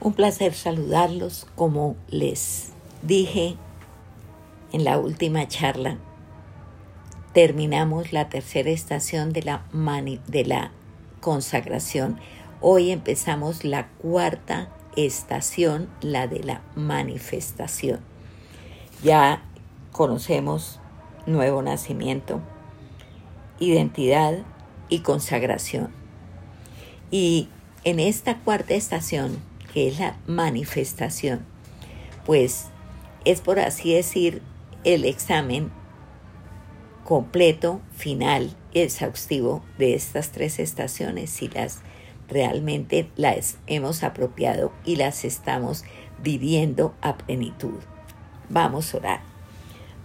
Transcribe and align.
Un 0.00 0.12
placer 0.12 0.54
saludarlos. 0.54 1.46
Como 1.56 1.96
les 2.08 2.72
dije 3.02 3.56
en 4.72 4.84
la 4.84 4.98
última 4.98 5.48
charla, 5.48 5.96
terminamos 7.32 8.12
la 8.12 8.28
tercera 8.28 8.70
estación 8.70 9.32
de 9.32 9.42
la, 9.42 9.64
de 10.26 10.44
la 10.44 10.72
consagración. 11.20 12.20
Hoy 12.60 12.90
empezamos 12.90 13.64
la 13.64 13.88
cuarta 13.88 14.68
estación, 14.94 15.88
la 16.00 16.26
de 16.26 16.44
la 16.44 16.60
manifestación. 16.74 18.00
Ya 19.02 19.42
conocemos 19.92 20.80
nuevo 21.26 21.62
nacimiento, 21.62 22.40
identidad 23.58 24.38
y 24.88 25.00
consagración. 25.00 25.90
Y 27.10 27.48
en 27.84 28.00
esta 28.00 28.38
cuarta 28.38 28.74
estación, 28.74 29.38
que 29.72 29.88
es 29.88 29.98
la 29.98 30.18
manifestación, 30.26 31.44
pues 32.24 32.66
es 33.24 33.40
por 33.40 33.58
así 33.58 33.94
decir 33.94 34.42
el 34.84 35.04
examen 35.04 35.70
completo, 37.04 37.80
final 37.96 38.54
y 38.72 38.80
exhaustivo 38.80 39.62
de 39.78 39.94
estas 39.94 40.30
tres 40.30 40.58
estaciones, 40.58 41.30
si 41.30 41.48
las 41.48 41.80
realmente 42.28 43.10
las 43.16 43.56
hemos 43.66 44.02
apropiado 44.02 44.72
y 44.84 44.96
las 44.96 45.24
estamos 45.24 45.84
viviendo 46.22 46.94
a 47.00 47.16
plenitud. 47.16 47.78
Vamos 48.50 48.92
a 48.92 48.98
orar. 48.98 49.20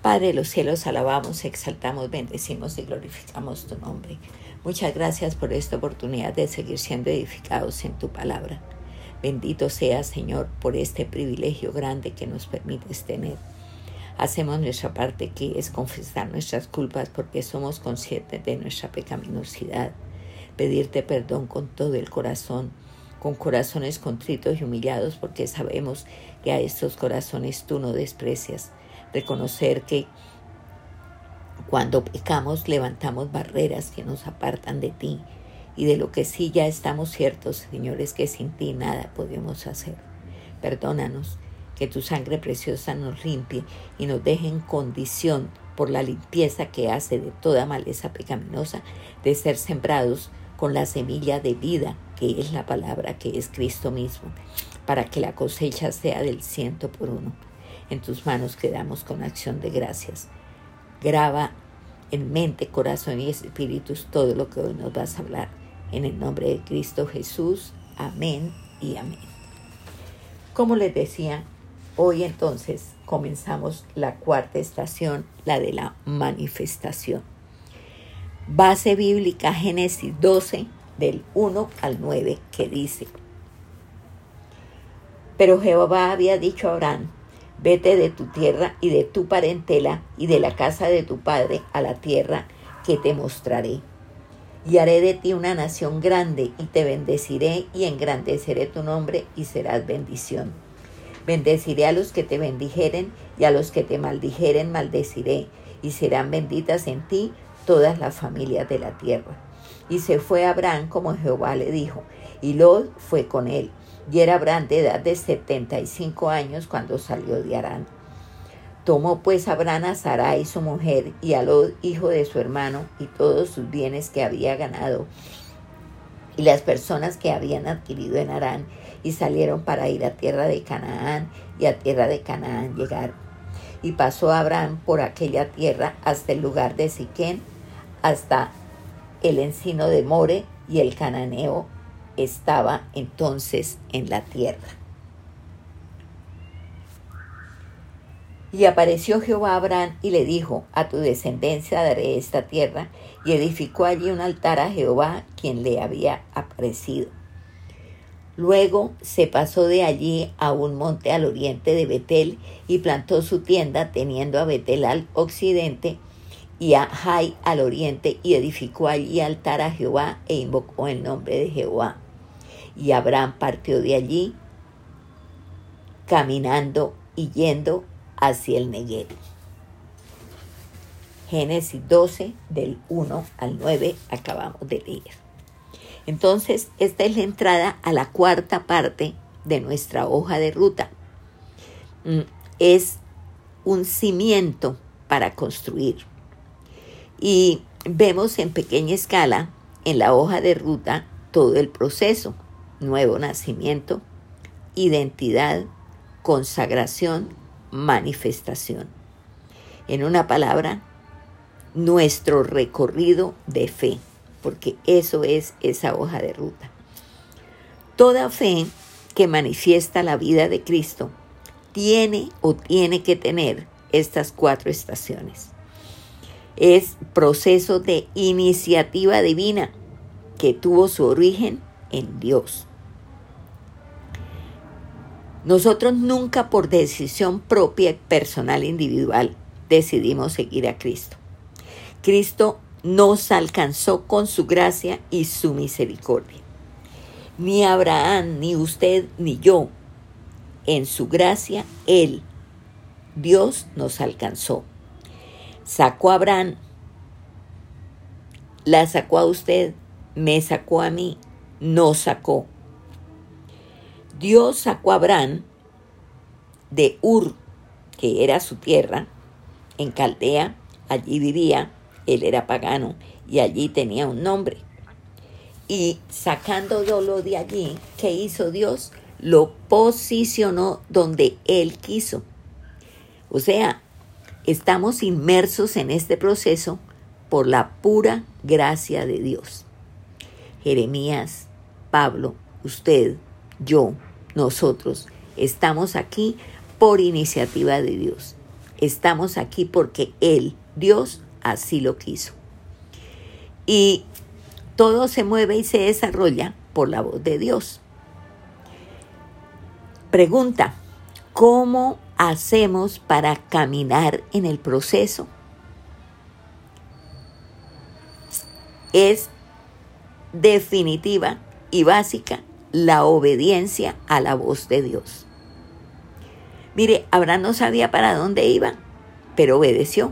Padre 0.02 0.28
de 0.28 0.34
los 0.34 0.50
cielos, 0.50 0.86
alabamos, 0.88 1.46
exaltamos, 1.46 2.10
bendecimos 2.10 2.78
y 2.78 2.84
glorificamos 2.84 3.68
tu 3.68 3.78
nombre. 3.78 4.18
Muchas 4.64 4.94
gracias 4.94 5.36
por 5.36 5.54
esta 5.54 5.78
oportunidad 5.78 6.34
de 6.34 6.48
seguir 6.48 6.78
siendo 6.78 7.10
edificados 7.10 7.84
en 7.86 7.94
tu 7.98 8.10
palabra. 8.10 8.62
Bendito 9.24 9.70
sea, 9.70 10.04
Señor, 10.04 10.50
por 10.60 10.76
este 10.76 11.06
privilegio 11.06 11.72
grande 11.72 12.12
que 12.12 12.28
nos 12.28 12.46
permites 12.46 13.06
tener. 13.06 13.38
Hacemos 14.18 14.60
nuestra 14.60 14.94
parte 14.94 15.30
que 15.30 15.58
es 15.58 15.70
confesar 15.70 16.30
nuestras 16.30 16.68
culpas 16.68 17.08
porque 17.08 17.42
somos 17.42 17.80
conscientes 17.80 18.44
de 18.44 18.58
nuestra 18.58 18.92
pecaminosidad. 18.92 19.94
Pedirte 20.58 21.04
perdón 21.04 21.48
con 21.48 21.70
todo 21.70 21.96
el 21.96 22.10
corazón, 22.10 22.74
con 23.22 23.34
corazones 23.34 23.98
contritos 23.98 24.60
y 24.60 24.66
humillados 24.66 25.16
porque 25.16 25.48
sabemos 25.48 26.06
que 26.44 26.52
a 26.52 26.60
estos 26.60 26.98
corazones 26.98 27.64
tú 27.64 27.80
no 27.80 27.94
desprecias 27.94 28.72
reconocer 29.14 29.84
que 29.84 30.06
cuando 31.70 32.04
pecamos 32.04 32.68
levantamos 32.68 33.32
barreras 33.32 33.90
que 33.90 34.04
nos 34.04 34.28
apartan 34.28 34.82
de 34.82 34.90
ti 34.90 35.22
y 35.76 35.86
de 35.86 35.98
lo 35.98 36.12
que 36.12 36.26
sí 36.26 36.52
ya 36.52 36.68
estamos 36.68 37.10
ciertos, 37.10 37.68
Señor, 37.72 38.02
es 38.02 38.14
que 38.14 38.28
sin 38.28 38.52
ti 38.52 38.74
nada 38.74 39.12
podemos 39.16 39.68
hacer. 39.68 39.96
Perdónanos, 40.62 41.38
que 41.76 41.88
tu 41.88 42.02
sangre 42.02 42.38
preciosa 42.38 42.96
nos 42.96 43.26
limpie 43.26 43.64
y 43.98 44.06
nos 44.06 44.24
deje 44.24 44.48
en 44.48 44.60
condición 44.60 45.50
por 45.76 45.90
la 45.90 46.04
limpieza 46.04 46.68
que 46.68 46.92
hace 46.92 47.20
de 47.20 47.32
toda 47.32 47.66
maleza 47.66 48.14
pecaminosa 48.14 48.84
de 49.24 49.34
ser 49.36 49.58
sembrados 49.58 50.30
con 50.58 50.74
la 50.74 50.86
semilla 50.86 51.40
de 51.40 51.56
vida 51.56 51.98
que 52.16 52.40
es 52.40 52.54
la 52.54 52.66
palabra 52.66 53.18
que 53.18 53.38
es 53.38 53.50
Cristo 53.50 53.92
mismo, 53.92 54.32
para 54.86 55.06
que 55.06 55.20
la 55.20 55.36
cosecha 55.36 55.92
sea 55.92 56.22
del 56.22 56.44
ciento 56.44 56.92
por 56.92 57.10
uno. 57.10 57.34
En 57.90 58.02
tus 58.02 58.26
manos 58.26 58.56
quedamos 58.56 59.04
con 59.04 59.24
acción 59.24 59.60
de 59.60 59.72
gracias. 59.72 60.28
Graba 61.02 61.52
en 62.12 62.32
mente, 62.32 62.68
corazón 62.68 63.20
y 63.20 63.30
espíritus 63.30 64.08
todo 64.12 64.36
lo 64.36 64.50
que 64.50 64.62
hoy 64.62 64.74
nos 64.74 64.94
vas 64.94 65.18
a 65.18 65.24
hablar. 65.24 65.63
En 65.94 66.06
el 66.06 66.18
nombre 66.18 66.48
de 66.50 66.58
Cristo 66.58 67.06
Jesús. 67.06 67.72
Amén 67.98 68.52
y 68.82 68.98
amén. 68.98 69.20
Como 70.54 70.76
les 70.76 70.96
decía, 70.96 71.44
hoy 71.98 72.24
entonces 72.24 72.94
comenzamos 73.06 73.86
la 73.94 74.16
cuarta 74.16 74.58
estación, 74.58 75.24
la 75.46 75.60
de 75.60 75.72
la 75.72 75.96
manifestación. 76.06 77.22
Base 78.48 78.96
bíblica 78.96 79.54
Génesis 79.54 80.20
12, 80.20 80.66
del 80.98 81.24
1 81.36 81.70
al 81.84 82.02
9, 82.02 82.40
que 82.52 82.68
dice, 82.68 83.06
Pero 85.38 85.62
Jehová 85.62 86.12
había 86.12 86.40
dicho 86.40 86.70
a 86.70 86.74
Abraham, 86.74 87.12
Vete 87.60 87.96
de 87.96 88.10
tu 88.10 88.26
tierra 88.26 88.76
y 88.82 88.90
de 88.90 89.04
tu 89.04 89.28
parentela 89.28 90.02
y 90.18 90.26
de 90.26 90.40
la 90.40 90.56
casa 90.56 90.88
de 90.88 91.04
tu 91.04 91.20
padre 91.20 91.62
a 91.72 91.82
la 91.82 92.02
tierra 92.02 92.48
que 92.84 92.98
te 92.98 93.14
mostraré. 93.14 93.82
Y 94.66 94.78
haré 94.78 95.02
de 95.02 95.14
ti 95.14 95.34
una 95.34 95.56
nación 95.56 96.00
grande 96.00 96.52
y 96.58 96.64
te 96.66 96.84
bendeciré 96.84 97.66
y 97.74 97.84
engrandeceré 97.84 98.66
tu 98.66 98.84
nombre 98.84 99.26
y 99.36 99.46
serás 99.46 99.86
bendición. 99.86 100.54
Bendeciré 101.28 101.86
a 101.86 101.92
los 101.92 102.12
que 102.12 102.24
te 102.24 102.38
bendijeren 102.38 103.12
y 103.38 103.44
a 103.44 103.52
los 103.52 103.72
que 103.72 103.84
te 103.84 103.98
maldijeren 103.98 104.72
maldeciré 104.72 105.48
y 105.82 105.92
serán 105.92 106.32
benditas 106.32 106.88
en 106.88 107.08
ti 107.08 107.34
todas 107.66 108.00
las 108.00 108.16
familias 108.16 108.70
de 108.70 108.80
la 108.80 108.98
tierra. 108.98 109.38
Y 109.90 110.00
se 110.00 110.20
fue 110.20 110.46
Abraham 110.46 110.88
como 110.90 111.16
Jehová 111.16 111.56
le 111.56 111.72
dijo, 111.72 112.04
y 112.42 112.54
Lot 112.54 112.98
fue 112.98 113.28
con 113.28 113.48
él 113.48 113.72
y 114.12 114.20
era 114.20 114.36
Abraham 114.36 114.68
de 114.68 114.80
edad 114.80 115.00
de 115.00 115.16
75 115.16 116.30
años 116.30 116.68
cuando 116.68 116.98
salió 116.98 117.42
de 117.42 117.56
Arán. 117.56 117.86
Tomó 118.84 119.20
pues 119.20 119.48
Abraham 119.48 119.86
a 119.86 119.96
Sarai 119.96 120.46
su 120.46 120.62
mujer 120.62 121.14
y 121.22 121.36
a 121.36 121.44
Lot 121.44 121.74
hijo 121.82 122.10
de 122.10 122.26
su 122.26 122.40
hermano 122.40 122.86
y 123.00 123.06
todos 123.06 123.50
sus 123.50 123.70
bienes 123.70 124.10
que 124.10 124.24
había 124.24 124.56
ganado 124.56 125.08
y 126.38 126.44
las 126.44 126.62
personas 126.62 127.18
que 127.18 127.32
habían 127.32 127.68
adquirido 127.68 128.18
en 128.18 128.30
Arán 128.30 128.66
y 129.04 129.12
salieron 129.12 129.62
para 129.62 129.90
ir 129.90 130.06
a 130.06 130.12
tierra 130.12 130.46
de 130.46 130.64
Canaán 130.64 131.30
y 131.60 131.66
a 131.66 131.78
tierra 131.78 132.08
de 132.08 132.22
Canaán 132.22 132.76
llegaron. 132.76 133.16
Y 133.82 133.94
pasó 133.94 134.32
Abraham 134.32 134.80
por 134.86 135.02
aquella 135.02 135.50
tierra 135.50 135.96
hasta 136.04 136.32
el 136.32 136.42
lugar 136.42 136.76
de 136.76 136.90
Siquén, 136.90 137.42
hasta 138.02 138.52
el 139.22 139.40
encino 139.40 139.88
de 139.88 140.04
More 140.04 140.46
y 140.70 140.80
el 140.80 140.96
cananeo 140.96 141.66
estaba 142.18 142.84
entonces 142.94 143.78
en 143.92 144.10
la 144.10 144.24
tierra. 144.24 144.83
Y 148.54 148.66
apareció 148.66 149.20
Jehová 149.20 149.54
a 149.54 149.56
Abraham 149.56 149.98
y 150.04 150.12
le 150.12 150.26
dijo, 150.26 150.64
a 150.74 150.88
tu 150.88 150.98
descendencia 150.98 151.82
daré 151.82 152.20
esta 152.20 152.44
tierra, 152.44 152.92
y 153.26 153.32
edificó 153.32 153.86
allí 153.86 154.12
un 154.12 154.22
altar 154.22 154.60
a 154.60 154.70
Jehová, 154.70 155.24
quien 155.42 155.64
le 155.64 155.82
había 155.82 156.22
aparecido. 156.36 157.08
Luego 158.38 158.92
se 159.02 159.26
pasó 159.26 159.66
de 159.66 159.84
allí 159.84 160.32
a 160.38 160.52
un 160.52 160.76
monte 160.76 161.12
al 161.12 161.26
oriente 161.26 161.74
de 161.74 161.88
Betel 161.88 162.38
y 162.68 162.78
plantó 162.78 163.24
su 163.24 163.40
tienda, 163.40 163.92
teniendo 163.92 164.40
a 164.40 164.46
Betel 164.46 164.86
al 164.86 165.08
occidente 165.16 165.98
y 166.60 166.76
a 166.76 166.86
Jai 166.86 167.36
al 167.44 167.60
oriente, 167.60 168.20
y 168.22 168.36
edificó 168.36 168.88
allí 168.88 169.20
altar 169.20 169.62
a 169.62 169.72
Jehová 169.72 170.20
e 170.28 170.36
invocó 170.36 170.88
el 170.88 171.02
nombre 171.02 171.40
de 171.40 171.50
Jehová. 171.50 171.98
Y 172.76 172.92
Abraham 172.92 173.34
partió 173.40 173.82
de 173.82 173.96
allí 173.96 174.36
caminando 176.06 176.94
y 177.16 177.32
yendo 177.32 177.84
hacia 178.28 178.58
el 178.58 178.72
Negev. 178.72 179.08
Génesis 181.30 181.82
12 181.88 182.34
del 182.50 182.78
1 182.90 183.26
al 183.38 183.58
9 183.60 183.96
acabamos 184.10 184.68
de 184.68 184.80
leer. 184.86 185.16
Entonces, 186.06 186.70
esta 186.80 187.06
es 187.06 187.16
la 187.16 187.24
entrada 187.24 187.80
a 187.82 187.94
la 187.94 188.12
cuarta 188.12 188.68
parte 188.68 189.14
de 189.46 189.62
nuestra 189.62 190.08
hoja 190.08 190.38
de 190.38 190.52
ruta. 190.52 190.90
Mm, 192.06 192.22
es 192.60 192.98
un 193.66 193.86
cimiento 193.86 194.78
para 195.08 195.36
construir. 195.36 196.06
Y 197.20 197.64
vemos 197.86 198.38
en 198.40 198.52
pequeña 198.52 198.94
escala 198.94 199.50
en 199.86 199.98
la 199.98 200.14
hoja 200.14 200.42
de 200.42 200.54
ruta 200.54 201.08
todo 201.32 201.56
el 201.56 201.70
proceso 201.70 202.36
nuevo 202.80 203.18
nacimiento, 203.18 204.02
identidad, 204.76 205.64
consagración, 206.22 207.30
manifestación. 207.74 208.88
En 209.88 210.04
una 210.04 210.28
palabra, 210.28 210.82
nuestro 211.74 212.44
recorrido 212.44 213.34
de 213.48 213.68
fe, 213.68 213.98
porque 214.42 214.76
eso 214.86 215.24
es 215.24 215.56
esa 215.62 215.96
hoja 215.96 216.20
de 216.20 216.34
ruta. 216.34 216.70
Toda 217.96 218.30
fe 218.30 218.68
que 219.16 219.28
manifiesta 219.28 220.04
la 220.04 220.18
vida 220.18 220.50
de 220.50 220.64
Cristo 220.64 221.10
tiene 221.72 222.30
o 222.42 222.56
tiene 222.56 223.02
que 223.02 223.16
tener 223.16 223.68
estas 223.92 224.32
cuatro 224.32 224.70
estaciones. 224.70 225.50
Es 226.56 226.98
proceso 227.14 227.80
de 227.80 228.08
iniciativa 228.14 229.22
divina 229.22 229.72
que 230.38 230.54
tuvo 230.54 230.88
su 230.88 231.06
origen 231.06 231.60
en 231.92 232.20
Dios. 232.20 232.68
Nosotros 235.46 235.94
nunca 235.94 236.50
por 236.50 236.70
decisión 236.70 237.40
propia, 237.40 237.98
personal, 238.08 238.64
individual, 238.64 239.36
decidimos 239.70 240.34
seguir 240.34 240.68
a 240.68 240.78
Cristo. 240.78 241.18
Cristo 242.02 242.60
nos 242.84 243.32
alcanzó 243.32 244.04
con 244.08 244.28
su 244.28 244.46
gracia 244.46 245.00
y 245.10 245.26
su 245.26 245.54
misericordia. 245.54 246.40
Ni 247.38 247.66
Abraham, 247.66 248.40
ni 248.40 248.56
usted, 248.56 249.06
ni 249.18 249.40
yo. 249.40 249.70
En 250.66 250.86
su 250.86 251.08
gracia, 251.08 251.66
Él, 251.88 252.22
Dios, 253.16 253.68
nos 253.76 254.00
alcanzó. 254.00 254.64
Sacó 255.66 256.12
a 256.12 256.16
Abraham, 256.16 256.56
la 258.66 258.88
sacó 258.88 259.18
a 259.18 259.26
usted, 259.26 259.74
me 260.16 260.40
sacó 260.42 260.82
a 260.82 260.90
mí, 260.90 261.18
nos 261.60 262.00
sacó. 262.00 262.46
Dios 264.24 264.58
sacó 264.58 264.94
a 264.94 264.96
Abraham 264.96 265.44
de 266.72 266.98
Ur, 267.02 267.34
que 267.98 268.24
era 268.24 268.40
su 268.40 268.56
tierra, 268.56 269.06
en 269.78 269.92
Caldea, 269.92 270.56
allí 270.88 271.20
vivía, 271.20 271.74
él 272.08 272.24
era 272.24 272.48
pagano 272.48 272.96
y 273.28 273.40
allí 273.40 273.68
tenía 273.68 274.08
un 274.08 274.24
nombre. 274.24 274.60
Y 275.68 276.00
sacándolo 276.10 277.22
de 277.22 277.36
allí, 277.36 277.78
¿qué 277.98 278.14
hizo 278.14 278.50
Dios? 278.50 278.94
Lo 279.20 279.52
posicionó 279.68 280.80
donde 280.88 281.38
Él 281.44 281.78
quiso. 281.78 282.24
O 283.30 283.42
sea, 283.42 283.82
estamos 284.46 285.04
inmersos 285.04 285.76
en 285.76 285.92
este 285.92 286.16
proceso 286.16 286.80
por 287.28 287.46
la 287.46 287.72
pura 287.82 288.24
gracia 288.44 289.06
de 289.06 289.20
Dios. 289.20 289.66
Jeremías, 290.64 291.48
Pablo, 291.92 292.36
usted, 292.64 293.18
yo, 293.60 293.96
nosotros, 294.36 295.08
estamos 295.38 295.96
aquí 295.96 296.38
por 296.80 297.00
iniciativa 297.00 297.82
de 297.82 297.98
Dios. 297.98 298.36
Estamos 298.78 299.38
aquí 299.38 299.66
porque 299.66 300.14
Él, 300.20 300.56
Dios, 300.76 301.22
así 301.42 301.80
lo 301.80 301.98
quiso. 301.98 302.34
Y 303.66 304.06
todo 304.76 305.08
se 305.08 305.24
mueve 305.24 305.58
y 305.58 305.64
se 305.64 305.80
desarrolla 305.80 306.56
por 306.74 306.90
la 306.90 307.02
voz 307.02 307.24
de 307.24 307.38
Dios. 307.38 307.80
Pregunta, 310.12 310.74
¿cómo 311.34 311.98
hacemos 312.18 313.00
para 313.00 313.36
caminar 313.36 314.24
en 314.34 314.46
el 314.46 314.60
proceso? 314.60 315.28
Es 318.92 319.30
definitiva 320.34 321.40
y 321.72 321.84
básica 321.84 322.42
la 322.74 323.06
obediencia 323.06 323.96
a 324.08 324.20
la 324.20 324.36
voz 324.36 324.68
de 324.68 324.82
Dios. 324.82 325.26
Mire, 326.76 327.06
Abraham 327.12 327.44
no 327.44 327.54
sabía 327.54 327.92
para 327.92 328.16
dónde 328.16 328.48
iba, 328.48 328.74
pero 329.36 329.60
obedeció. 329.60 330.12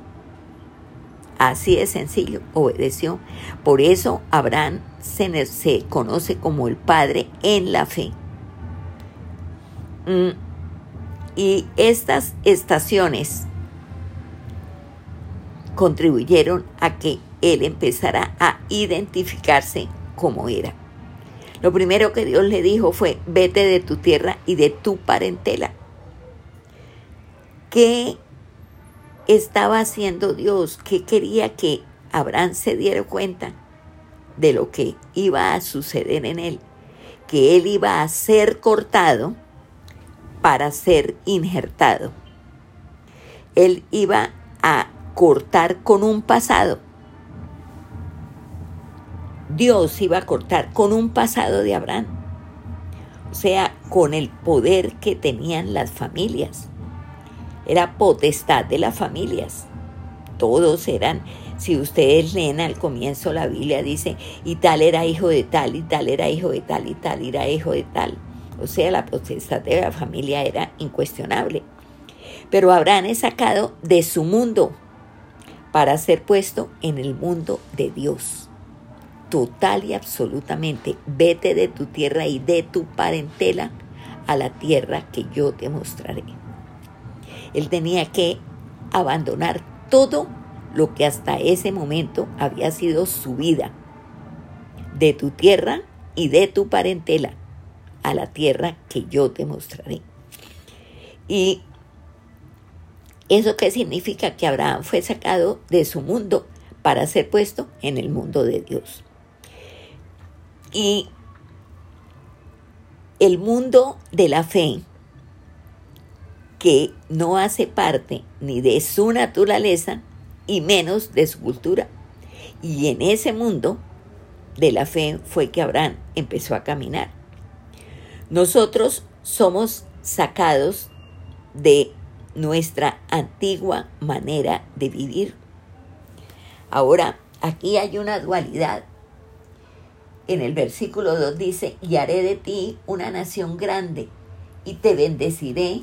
Así 1.40 1.76
de 1.76 1.88
sencillo, 1.88 2.42
obedeció. 2.54 3.20
Por 3.64 3.82
eso 3.82 4.22
Abraham 4.30 4.80
se, 5.02 5.46
se 5.48 5.84
conoce 5.90 6.38
como 6.38 6.68
el 6.68 6.78
padre 6.78 7.28
en 7.42 7.72
la 7.72 7.88
fe. 7.88 8.12
Mm, 10.06 10.30
y 11.36 11.66
estas 11.78 12.36
estaciones 12.44 13.48
contribuyeron 15.74 16.64
a 16.80 17.00
que 17.00 17.18
él 17.42 17.64
empezara 17.64 18.36
a 18.40 18.60
identificarse 18.70 19.88
como 20.16 20.48
era. 20.48 20.76
Lo 21.62 21.72
primero 21.72 22.12
que 22.12 22.26
Dios 22.26 22.44
le 22.44 22.62
dijo 22.62 22.92
fue, 22.92 23.18
vete 23.28 23.66
de 23.66 23.80
tu 23.80 23.98
tierra 23.98 24.38
y 24.46 24.56
de 24.56 24.70
tu 24.72 24.98
parentela. 24.98 25.74
¿Qué 27.70 28.18
estaba 29.28 29.80
haciendo 29.80 30.34
Dios? 30.34 30.80
¿Qué 30.84 31.04
quería 31.04 31.56
que 31.56 31.82
Abraham 32.12 32.56
se 32.56 32.76
diera 32.76 33.04
cuenta 33.04 33.54
de 34.38 34.54
lo 34.54 34.72
que 34.72 34.96
iba 35.14 35.54
a 35.54 35.62
suceder 35.62 36.26
en 36.26 36.40
él? 36.40 36.60
Que 37.28 37.56
él 37.56 37.68
iba 37.68 38.02
a 38.02 38.08
ser 38.08 38.60
cortado 38.60 39.36
para 40.42 40.72
ser 40.72 41.16
injertado. 41.26 42.12
Él 43.54 43.84
iba 43.92 44.32
a 44.64 44.88
cortar 45.14 45.84
con 45.84 46.04
un 46.04 46.24
pasado 46.24 46.80
Dios 49.56 50.02
iba 50.02 50.18
a 50.18 50.26
cortar 50.26 50.72
con 50.72 50.94
un 50.94 51.10
pasado 51.10 51.62
de 51.64 51.76
Abraham, 51.76 52.06
o 53.32 53.36
sea, 53.36 53.74
con 53.90 54.14
el 54.14 54.30
poder 54.30 54.94
que 54.96 55.16
tenían 55.16 55.74
las 55.74 55.92
familias. 55.92 56.70
Era 57.66 57.98
potestad 57.98 58.66
de 58.66 58.80
las 58.80 58.96
familias. 58.96 59.66
Todos 60.38 60.88
eran, 60.88 61.22
si 61.58 61.78
ustedes 61.78 62.34
leen 62.34 62.62
al 62.62 62.78
comienzo 62.78 63.34
la 63.34 63.48
Biblia, 63.48 63.84
dice, 63.84 64.16
y 64.46 64.56
tal 64.56 64.82
era 64.82 65.06
hijo 65.06 65.28
de 65.28 65.44
tal, 65.44 65.76
y 65.76 65.82
tal 65.82 66.08
era 66.08 66.30
hijo 66.30 66.50
de 66.50 66.62
tal, 66.62 66.88
y 66.88 66.94
tal 66.94 67.24
era 67.24 67.48
hijo 67.48 67.72
de 67.72 67.84
tal. 67.84 68.18
O 68.62 68.68
sea, 68.68 68.90
la 68.90 69.06
potestad 69.06 69.62
de 69.62 69.82
la 69.82 69.92
familia 69.92 70.44
era 70.44 70.72
incuestionable. 70.78 71.62
Pero 72.50 72.72
Abraham 72.72 73.06
es 73.06 73.20
sacado 73.20 73.74
de 73.82 74.02
su 74.04 74.24
mundo 74.24 74.72
para 75.72 75.98
ser 75.98 76.24
puesto 76.24 76.70
en 76.82 76.98
el 76.98 77.16
mundo 77.16 77.60
de 77.76 77.92
Dios 77.92 78.51
total 79.32 79.86
y 79.86 79.96
absolutamente, 79.96 80.98
vete 81.08 81.56
de 81.56 81.68
tu 81.68 81.88
tierra 81.88 82.28
y 82.28 82.38
de 82.38 82.62
tu 82.62 82.86
parentela 82.86 83.72
a 84.28 84.36
la 84.36 84.52
tierra 84.52 85.10
que 85.12 85.26
yo 85.34 85.54
te 85.54 85.70
mostraré. 85.70 86.24
Él 87.56 87.70
tenía 87.70 88.06
que 88.12 88.38
abandonar 88.92 89.62
todo 89.90 90.28
lo 90.76 90.94
que 90.94 91.06
hasta 91.06 91.38
ese 91.38 91.72
momento 91.72 92.28
había 92.38 92.70
sido 92.72 93.08
su 93.08 93.36
vida, 93.36 93.72
de 95.00 95.14
tu 95.14 95.32
tierra 95.32 95.82
y 96.14 96.28
de 96.28 96.48
tu 96.48 96.68
parentela 96.68 97.34
a 98.04 98.14
la 98.14 98.28
tierra 98.28 98.78
que 98.90 99.06
yo 99.10 99.32
te 99.32 99.46
mostraré. 99.46 100.02
Y 101.28 101.62
eso 103.30 103.56
qué 103.56 103.72
significa 103.72 104.36
que 104.36 104.46
Abraham 104.46 104.84
fue 104.84 105.02
sacado 105.02 105.60
de 105.70 105.86
su 105.86 106.02
mundo 106.02 106.46
para 106.82 107.08
ser 107.08 107.30
puesto 107.30 107.70
en 107.82 107.98
el 107.98 108.10
mundo 108.10 108.44
de 108.44 108.60
Dios. 108.60 109.04
Y 110.74 111.10
el 113.20 113.38
mundo 113.38 113.98
de 114.12 114.30
la 114.30 114.44
fe, 114.44 114.82
que 116.60 116.94
no 117.10 117.38
hace 117.38 117.68
parte 117.68 118.24
ni 118.40 118.62
de 118.62 118.80
su 118.82 119.12
naturaleza 119.12 120.02
y 120.48 120.62
menos 120.62 121.14
de 121.14 121.28
su 121.28 121.40
cultura. 121.40 121.88
Y 122.62 122.88
en 122.88 123.02
ese 123.02 123.34
mundo 123.34 123.78
de 124.58 124.72
la 124.72 124.86
fe 124.86 125.20
fue 125.26 125.50
que 125.50 125.62
Abraham 125.62 125.98
empezó 126.16 126.56
a 126.56 126.64
caminar. 126.64 127.12
Nosotros 128.30 129.04
somos 129.24 129.86
sacados 130.02 130.90
de 131.54 131.92
nuestra 132.36 133.02
antigua 133.10 133.90
manera 134.00 134.64
de 134.76 134.90
vivir. 134.90 135.36
Ahora, 136.70 137.20
aquí 137.42 137.78
hay 137.78 137.98
una 137.98 138.20
dualidad 138.20 138.84
en 140.34 140.42
el 140.42 140.54
versículo 140.54 141.16
2 141.16 141.38
dice, 141.38 141.78
y 141.82 141.96
haré 141.98 142.24
de 142.24 142.36
ti 142.36 142.78
una 142.86 143.12
nación 143.12 143.58
grande, 143.58 144.08
y 144.66 144.76
te 144.76 144.96
bendeciré, 144.96 145.82